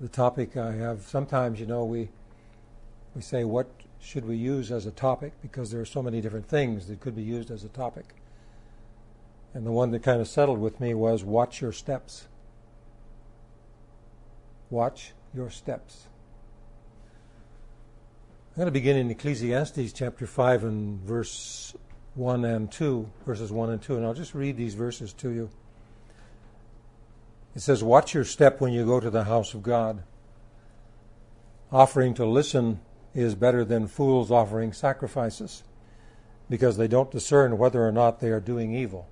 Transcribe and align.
the 0.00 0.08
topic 0.08 0.56
I 0.56 0.72
have. 0.72 1.02
Sometimes, 1.02 1.60
you 1.60 1.66
know, 1.66 1.84
we 1.84 2.08
we 3.14 3.22
say 3.22 3.44
what 3.44 3.68
should 3.98 4.26
we 4.26 4.36
use 4.36 4.70
as 4.70 4.86
a 4.86 4.90
topic 4.90 5.32
because 5.40 5.70
there 5.70 5.80
are 5.80 5.86
so 5.86 6.02
many 6.02 6.20
different 6.20 6.48
things 6.48 6.86
that 6.88 7.00
could 7.00 7.16
be 7.16 7.22
used 7.22 7.50
as 7.50 7.64
a 7.64 7.68
topic. 7.68 8.14
And 9.54 9.66
the 9.66 9.72
one 9.72 9.90
that 9.92 10.02
kind 10.02 10.20
of 10.20 10.28
settled 10.28 10.60
with 10.60 10.80
me 10.80 10.92
was 10.92 11.24
watch 11.24 11.62
your 11.62 11.72
steps. 11.72 12.28
Watch 14.68 15.12
your 15.32 15.48
steps. 15.48 16.08
I'm 18.50 18.60
going 18.60 18.66
to 18.66 18.72
begin 18.72 18.96
in 18.96 19.10
Ecclesiastes 19.10 19.92
chapter 19.92 20.26
5 20.26 20.64
and 20.64 21.00
verse 21.00 21.74
1 22.14 22.44
and 22.44 22.70
2, 22.70 23.10
verses 23.24 23.50
1 23.50 23.70
and 23.70 23.82
2, 23.82 23.96
and 23.96 24.04
I'll 24.04 24.14
just 24.14 24.34
read 24.34 24.56
these 24.56 24.74
verses 24.74 25.12
to 25.14 25.30
you. 25.30 25.50
It 27.56 27.62
says, 27.62 27.82
Watch 27.82 28.12
your 28.12 28.24
step 28.24 28.60
when 28.60 28.74
you 28.74 28.84
go 28.84 29.00
to 29.00 29.08
the 29.08 29.24
house 29.24 29.54
of 29.54 29.62
God. 29.62 30.02
Offering 31.72 32.12
to 32.14 32.26
listen 32.26 32.80
is 33.14 33.34
better 33.34 33.64
than 33.64 33.88
fools 33.88 34.30
offering 34.30 34.74
sacrifices, 34.74 35.62
because 36.50 36.76
they 36.76 36.86
don't 36.86 37.10
discern 37.10 37.56
whether 37.56 37.82
or 37.82 37.90
not 37.90 38.20
they 38.20 38.28
are 38.28 38.40
doing 38.40 38.74
evil. 38.74 39.08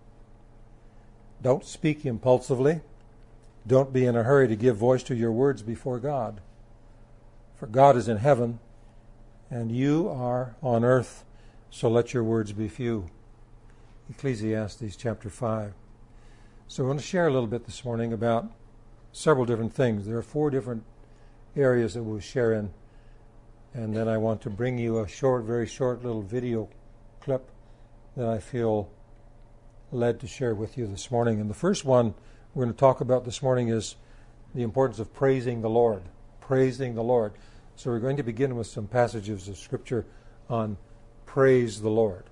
Don't 1.40 1.64
speak 1.64 2.04
impulsively. 2.04 2.82
Don't 3.66 3.94
be 3.94 4.04
in 4.04 4.14
a 4.14 4.24
hurry 4.24 4.46
to 4.48 4.56
give 4.56 4.76
voice 4.76 5.02
to 5.04 5.14
your 5.14 5.32
words 5.32 5.62
before 5.62 5.98
God. 5.98 6.42
For 7.56 7.66
God 7.66 7.96
is 7.96 8.08
in 8.08 8.18
heaven, 8.18 8.58
and 9.50 9.72
you 9.72 10.06
are 10.10 10.54
on 10.62 10.84
earth, 10.84 11.24
so 11.70 11.88
let 11.88 12.12
your 12.12 12.22
words 12.22 12.52
be 12.52 12.68
few. 12.68 13.08
Ecclesiastes 14.10 14.96
chapter 14.96 15.30
5. 15.30 15.72
So 16.74 16.82
I 16.82 16.88
want 16.88 16.98
to 16.98 17.06
share 17.06 17.28
a 17.28 17.32
little 17.32 17.46
bit 17.46 17.66
this 17.66 17.84
morning 17.84 18.12
about 18.12 18.50
several 19.12 19.46
different 19.46 19.72
things. 19.72 20.06
There 20.06 20.18
are 20.18 20.22
four 20.22 20.50
different 20.50 20.82
areas 21.54 21.94
that 21.94 22.02
we'll 22.02 22.18
share 22.18 22.52
in. 22.52 22.70
And 23.74 23.94
then 23.94 24.08
I 24.08 24.18
want 24.18 24.40
to 24.40 24.50
bring 24.50 24.76
you 24.76 24.98
a 24.98 25.06
short, 25.06 25.44
very 25.44 25.68
short 25.68 26.02
little 26.02 26.22
video 26.22 26.68
clip 27.20 27.48
that 28.16 28.26
I 28.26 28.40
feel 28.40 28.90
led 29.92 30.18
to 30.18 30.26
share 30.26 30.52
with 30.52 30.76
you 30.76 30.88
this 30.88 31.12
morning. 31.12 31.40
And 31.40 31.48
the 31.48 31.54
first 31.54 31.84
one 31.84 32.12
we're 32.54 32.64
going 32.64 32.74
to 32.74 32.80
talk 32.80 33.00
about 33.00 33.24
this 33.24 33.40
morning 33.40 33.68
is 33.68 33.94
the 34.52 34.64
importance 34.64 34.98
of 34.98 35.14
praising 35.14 35.62
the 35.62 35.70
Lord. 35.70 36.02
Praising 36.40 36.96
the 36.96 37.04
Lord. 37.04 37.34
So 37.76 37.92
we're 37.92 38.00
going 38.00 38.16
to 38.16 38.24
begin 38.24 38.56
with 38.56 38.66
some 38.66 38.88
passages 38.88 39.46
of 39.46 39.58
Scripture 39.58 40.06
on 40.50 40.76
praise 41.24 41.82
the 41.82 41.88
Lord. 41.88 42.24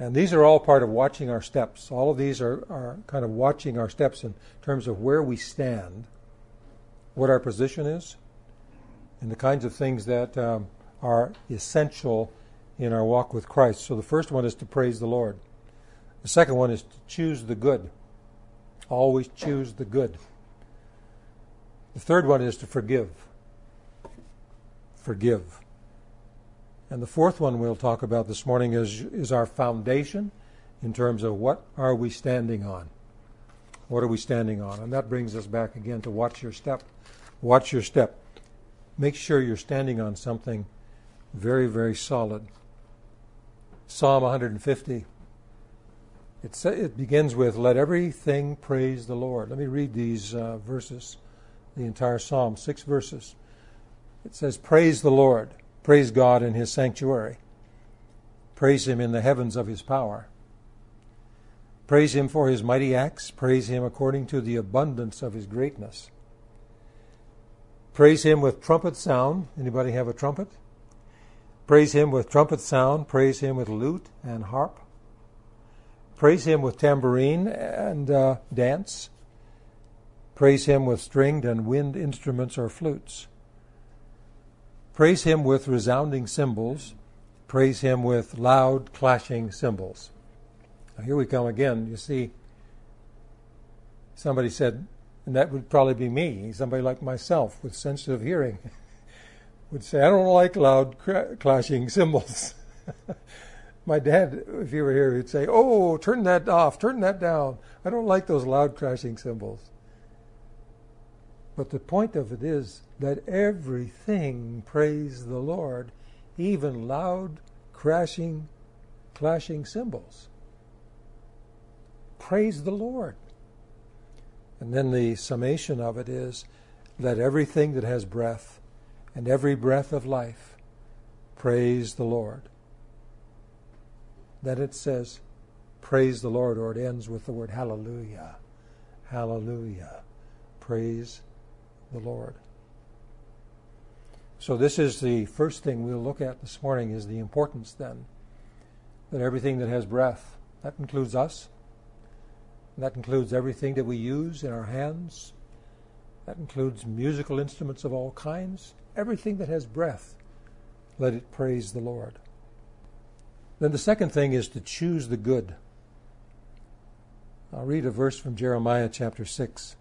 And 0.00 0.14
these 0.14 0.32
are 0.32 0.42
all 0.42 0.58
part 0.58 0.82
of 0.82 0.88
watching 0.88 1.28
our 1.28 1.42
steps. 1.42 1.90
All 1.90 2.10
of 2.10 2.16
these 2.16 2.40
are, 2.40 2.64
are 2.70 2.96
kind 3.06 3.22
of 3.22 3.30
watching 3.30 3.78
our 3.78 3.90
steps 3.90 4.24
in 4.24 4.34
terms 4.62 4.88
of 4.88 5.02
where 5.02 5.22
we 5.22 5.36
stand, 5.36 6.06
what 7.14 7.28
our 7.28 7.38
position 7.38 7.84
is, 7.84 8.16
and 9.20 9.30
the 9.30 9.36
kinds 9.36 9.62
of 9.62 9.74
things 9.74 10.06
that 10.06 10.38
um, 10.38 10.68
are 11.02 11.32
essential 11.50 12.32
in 12.78 12.94
our 12.94 13.04
walk 13.04 13.34
with 13.34 13.46
Christ. 13.46 13.82
So 13.82 13.94
the 13.94 14.02
first 14.02 14.32
one 14.32 14.46
is 14.46 14.54
to 14.56 14.64
praise 14.64 15.00
the 15.00 15.06
Lord. 15.06 15.36
The 16.22 16.28
second 16.28 16.54
one 16.54 16.70
is 16.70 16.80
to 16.80 16.96
choose 17.06 17.44
the 17.44 17.54
good. 17.54 17.90
Always 18.88 19.28
choose 19.28 19.74
the 19.74 19.84
good. 19.84 20.16
The 21.92 22.00
third 22.00 22.26
one 22.26 22.40
is 22.40 22.56
to 22.58 22.66
forgive. 22.66 23.10
Forgive. 24.94 25.60
And 26.90 27.00
the 27.00 27.06
fourth 27.06 27.38
one 27.38 27.60
we'll 27.60 27.76
talk 27.76 28.02
about 28.02 28.26
this 28.26 28.44
morning 28.44 28.72
is, 28.72 29.00
is 29.00 29.30
our 29.30 29.46
foundation 29.46 30.32
in 30.82 30.92
terms 30.92 31.22
of 31.22 31.34
what 31.34 31.64
are 31.76 31.94
we 31.94 32.10
standing 32.10 32.64
on? 32.66 32.88
What 33.86 34.02
are 34.02 34.08
we 34.08 34.16
standing 34.16 34.60
on? 34.60 34.80
And 34.80 34.92
that 34.92 35.08
brings 35.08 35.36
us 35.36 35.46
back 35.46 35.76
again 35.76 36.02
to 36.02 36.10
watch 36.10 36.42
your 36.42 36.50
step. 36.50 36.82
Watch 37.42 37.72
your 37.72 37.82
step. 37.82 38.16
Make 38.98 39.14
sure 39.14 39.40
you're 39.40 39.56
standing 39.56 40.00
on 40.00 40.16
something 40.16 40.66
very, 41.32 41.68
very 41.68 41.94
solid. 41.94 42.48
Psalm 43.86 44.24
150. 44.24 45.04
It, 46.42 46.64
it 46.64 46.96
begins 46.96 47.36
with, 47.36 47.56
Let 47.56 47.76
everything 47.76 48.56
praise 48.56 49.06
the 49.06 49.14
Lord. 49.14 49.50
Let 49.50 49.58
me 49.60 49.66
read 49.66 49.94
these 49.94 50.34
uh, 50.34 50.58
verses, 50.58 51.18
the 51.76 51.84
entire 51.84 52.18
psalm, 52.18 52.56
six 52.56 52.82
verses. 52.82 53.36
It 54.24 54.34
says, 54.34 54.56
Praise 54.56 55.02
the 55.02 55.10
Lord. 55.10 55.50
Praise 55.82 56.10
God 56.10 56.42
in 56.42 56.54
His 56.54 56.70
sanctuary. 56.70 57.38
Praise 58.54 58.86
Him 58.86 59.00
in 59.00 59.12
the 59.12 59.22
heavens 59.22 59.56
of 59.56 59.66
His 59.66 59.82
power. 59.82 60.28
Praise 61.86 62.14
Him 62.14 62.28
for 62.28 62.48
His 62.48 62.62
mighty 62.62 62.94
acts. 62.94 63.30
Praise 63.30 63.68
Him 63.68 63.82
according 63.82 64.26
to 64.26 64.40
the 64.40 64.56
abundance 64.56 65.22
of 65.22 65.32
His 65.32 65.46
greatness. 65.46 66.10
Praise 67.94 68.22
Him 68.22 68.40
with 68.40 68.62
trumpet 68.62 68.96
sound. 68.96 69.48
Anybody 69.58 69.92
have 69.92 70.06
a 70.06 70.12
trumpet? 70.12 70.48
Praise 71.66 71.92
Him 71.92 72.10
with 72.10 72.28
trumpet 72.28 72.60
sound. 72.60 73.08
Praise 73.08 73.40
Him 73.40 73.56
with 73.56 73.68
lute 73.68 74.06
and 74.22 74.44
harp. 74.44 74.78
Praise 76.16 76.46
Him 76.46 76.60
with 76.60 76.76
tambourine 76.76 77.48
and 77.48 78.10
uh, 78.10 78.36
dance. 78.52 79.08
Praise 80.34 80.66
Him 80.66 80.84
with 80.84 81.00
stringed 81.00 81.44
and 81.44 81.66
wind 81.66 81.96
instruments 81.96 82.58
or 82.58 82.68
flutes. 82.68 83.26
Praise 85.00 85.22
him 85.22 85.44
with 85.44 85.66
resounding 85.66 86.26
cymbals. 86.26 86.92
Praise 87.48 87.80
him 87.80 88.02
with 88.02 88.36
loud 88.36 88.92
clashing 88.92 89.50
cymbals. 89.50 90.10
Now, 90.98 91.04
here 91.04 91.16
we 91.16 91.24
come 91.24 91.46
again. 91.46 91.88
You 91.88 91.96
see, 91.96 92.32
somebody 94.14 94.50
said, 94.50 94.86
and 95.24 95.34
that 95.34 95.50
would 95.50 95.70
probably 95.70 95.94
be 95.94 96.10
me, 96.10 96.52
somebody 96.52 96.82
like 96.82 97.00
myself 97.00 97.56
with 97.62 97.74
sensitive 97.74 98.20
hearing, 98.20 98.58
would 99.70 99.84
say, 99.84 100.02
I 100.02 100.10
don't 100.10 100.26
like 100.26 100.54
loud 100.54 100.96
clashing 101.40 101.88
cymbals. 101.88 102.54
My 103.86 104.00
dad, 104.00 104.44
if 104.60 104.70
he 104.70 104.82
were 104.82 104.92
here, 104.92 105.16
he'd 105.16 105.30
say, 105.30 105.46
Oh, 105.48 105.96
turn 105.96 106.24
that 106.24 106.46
off, 106.46 106.78
turn 106.78 107.00
that 107.00 107.18
down. 107.18 107.56
I 107.86 107.88
don't 107.88 108.04
like 108.04 108.26
those 108.26 108.44
loud 108.44 108.76
crashing 108.76 109.16
cymbals. 109.16 109.70
But 111.56 111.70
the 111.70 111.80
point 111.80 112.16
of 112.16 112.32
it 112.32 112.42
is 112.42 112.82
that 113.00 113.26
everything 113.26 114.62
praise 114.66 115.26
the 115.26 115.38
Lord, 115.38 115.90
even 116.36 116.86
loud, 116.86 117.40
crashing, 117.72 118.46
clashing 119.14 119.64
cymbals. 119.64 120.28
Praise 122.18 122.62
the 122.62 122.70
Lord. 122.70 123.16
And 124.60 124.74
then 124.74 124.92
the 124.92 125.14
summation 125.14 125.80
of 125.80 125.96
it 125.96 126.10
is 126.10 126.44
let 126.98 127.18
everything 127.18 127.72
that 127.72 127.84
has 127.84 128.04
breath 128.04 128.60
and 129.14 129.26
every 129.26 129.54
breath 129.54 129.94
of 129.94 130.04
life 130.04 130.54
praise 131.36 131.94
the 131.94 132.04
Lord. 132.04 132.42
Then 134.42 134.60
it 134.60 134.74
says, 134.74 135.20
praise 135.80 136.20
the 136.20 136.28
Lord, 136.28 136.58
or 136.58 136.72
it 136.72 136.86
ends 136.86 137.08
with 137.08 137.24
the 137.24 137.32
word 137.32 137.50
hallelujah. 137.50 138.36
Hallelujah. 139.06 140.02
Praise 140.60 141.22
the 141.92 141.98
Lord. 141.98 142.34
So 144.40 144.56
this 144.56 144.78
is 144.78 145.00
the 145.00 145.26
first 145.26 145.62
thing 145.62 145.86
we'll 145.86 146.02
look 146.02 146.22
at 146.22 146.40
this 146.40 146.62
morning 146.62 146.92
is 146.92 147.06
the 147.06 147.18
importance 147.18 147.72
then 147.72 148.06
that 149.12 149.20
everything 149.20 149.58
that 149.58 149.68
has 149.68 149.84
breath, 149.84 150.38
that 150.62 150.72
includes 150.78 151.14
us, 151.14 151.50
that 152.78 152.96
includes 152.96 153.34
everything 153.34 153.74
that 153.74 153.84
we 153.84 153.98
use 153.98 154.42
in 154.42 154.50
our 154.50 154.64
hands, 154.64 155.34
that 156.24 156.38
includes 156.38 156.86
musical 156.86 157.38
instruments 157.38 157.84
of 157.84 157.92
all 157.92 158.12
kinds, 158.12 158.72
everything 158.96 159.36
that 159.36 159.48
has 159.50 159.66
breath, 159.66 160.14
let 160.98 161.12
it 161.12 161.30
praise 161.32 161.72
the 161.72 161.80
Lord. 161.80 162.14
Then 163.58 163.72
the 163.72 163.78
second 163.78 164.10
thing 164.10 164.32
is 164.32 164.48
to 164.48 164.60
choose 164.60 165.08
the 165.08 165.18
good. 165.18 165.54
I'll 167.52 167.66
read 167.66 167.84
a 167.84 167.90
verse 167.90 168.18
from 168.18 168.36
Jeremiah 168.36 168.88
chapter 168.90 169.26
6. 169.26 169.76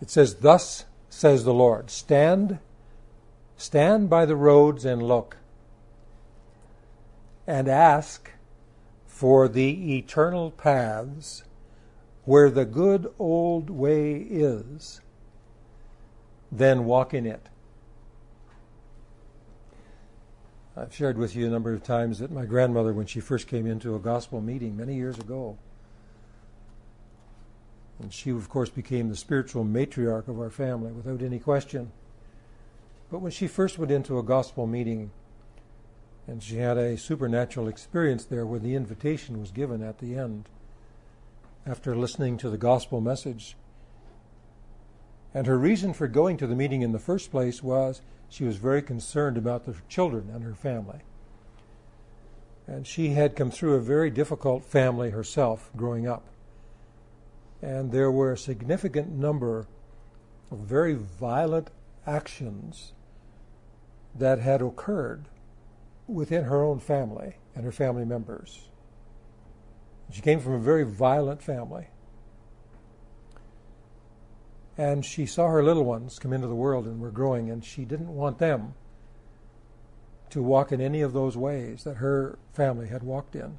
It 0.00 0.10
says, 0.10 0.36
Thus 0.36 0.84
says 1.10 1.44
the 1.44 1.52
Lord, 1.52 1.90
stand, 1.90 2.60
stand 3.56 4.08
by 4.08 4.24
the 4.24 4.36
roads 4.36 4.84
and 4.84 5.02
look, 5.02 5.36
and 7.46 7.68
ask 7.68 8.30
for 9.06 9.48
the 9.48 9.98
eternal 9.98 10.52
paths 10.52 11.42
where 12.24 12.48
the 12.48 12.64
good 12.64 13.12
old 13.18 13.68
way 13.68 14.14
is, 14.14 15.00
then 16.50 16.84
walk 16.84 17.12
in 17.12 17.26
it. 17.26 17.48
I've 20.76 20.94
shared 20.94 21.18
with 21.18 21.34
you 21.34 21.46
a 21.46 21.50
number 21.50 21.74
of 21.74 21.82
times 21.82 22.20
that 22.20 22.30
my 22.30 22.46
grandmother, 22.46 22.92
when 22.92 23.06
she 23.06 23.20
first 23.20 23.48
came 23.48 23.66
into 23.66 23.96
a 23.96 23.98
gospel 23.98 24.40
meeting 24.40 24.76
many 24.76 24.94
years 24.94 25.18
ago, 25.18 25.58
and 28.00 28.12
she, 28.12 28.30
of 28.30 28.48
course, 28.48 28.70
became 28.70 29.08
the 29.08 29.16
spiritual 29.16 29.64
matriarch 29.64 30.28
of 30.28 30.38
our 30.40 30.50
family 30.50 30.90
without 30.90 31.22
any 31.22 31.38
question. 31.38 31.92
But 33.10 33.20
when 33.20 33.32
she 33.32 33.46
first 33.46 33.78
went 33.78 33.90
into 33.90 34.18
a 34.18 34.22
gospel 34.22 34.66
meeting, 34.66 35.10
and 36.26 36.42
she 36.42 36.56
had 36.56 36.78
a 36.78 36.96
supernatural 36.96 37.68
experience 37.68 38.24
there 38.24 38.46
where 38.46 38.60
the 38.60 38.74
invitation 38.74 39.40
was 39.40 39.50
given 39.50 39.82
at 39.82 39.98
the 39.98 40.16
end, 40.16 40.48
after 41.66 41.94
listening 41.94 42.36
to 42.38 42.48
the 42.48 42.56
gospel 42.56 43.00
message. 43.00 43.56
And 45.34 45.46
her 45.46 45.58
reason 45.58 45.92
for 45.92 46.08
going 46.08 46.36
to 46.38 46.46
the 46.46 46.56
meeting 46.56 46.82
in 46.82 46.92
the 46.92 46.98
first 46.98 47.30
place 47.30 47.62
was 47.62 48.00
she 48.28 48.44
was 48.44 48.56
very 48.56 48.80
concerned 48.80 49.36
about 49.36 49.66
the 49.66 49.74
children 49.88 50.30
and 50.32 50.42
her 50.44 50.54
family. 50.54 51.00
And 52.66 52.86
she 52.86 53.08
had 53.08 53.36
come 53.36 53.50
through 53.50 53.74
a 53.74 53.80
very 53.80 54.10
difficult 54.10 54.64
family 54.64 55.10
herself 55.10 55.70
growing 55.76 56.06
up. 56.06 56.29
And 57.62 57.92
there 57.92 58.10
were 58.10 58.32
a 58.32 58.38
significant 58.38 59.10
number 59.10 59.66
of 60.50 60.58
very 60.58 60.94
violent 60.94 61.70
actions 62.06 62.92
that 64.14 64.38
had 64.38 64.62
occurred 64.62 65.28
within 66.06 66.44
her 66.44 66.62
own 66.62 66.80
family 66.80 67.36
and 67.54 67.64
her 67.64 67.72
family 67.72 68.04
members. 68.04 68.68
She 70.10 70.22
came 70.22 70.40
from 70.40 70.54
a 70.54 70.58
very 70.58 70.84
violent 70.84 71.42
family. 71.42 71.88
And 74.76 75.04
she 75.04 75.26
saw 75.26 75.48
her 75.48 75.62
little 75.62 75.84
ones 75.84 76.18
come 76.18 76.32
into 76.32 76.48
the 76.48 76.54
world 76.54 76.86
and 76.86 77.00
were 77.00 77.10
growing, 77.10 77.50
and 77.50 77.64
she 77.64 77.84
didn't 77.84 78.14
want 78.14 78.38
them 78.38 78.74
to 80.30 80.42
walk 80.42 80.72
in 80.72 80.80
any 80.80 81.02
of 81.02 81.12
those 81.12 81.36
ways 81.36 81.84
that 81.84 81.98
her 81.98 82.38
family 82.54 82.88
had 82.88 83.02
walked 83.02 83.36
in. 83.36 83.58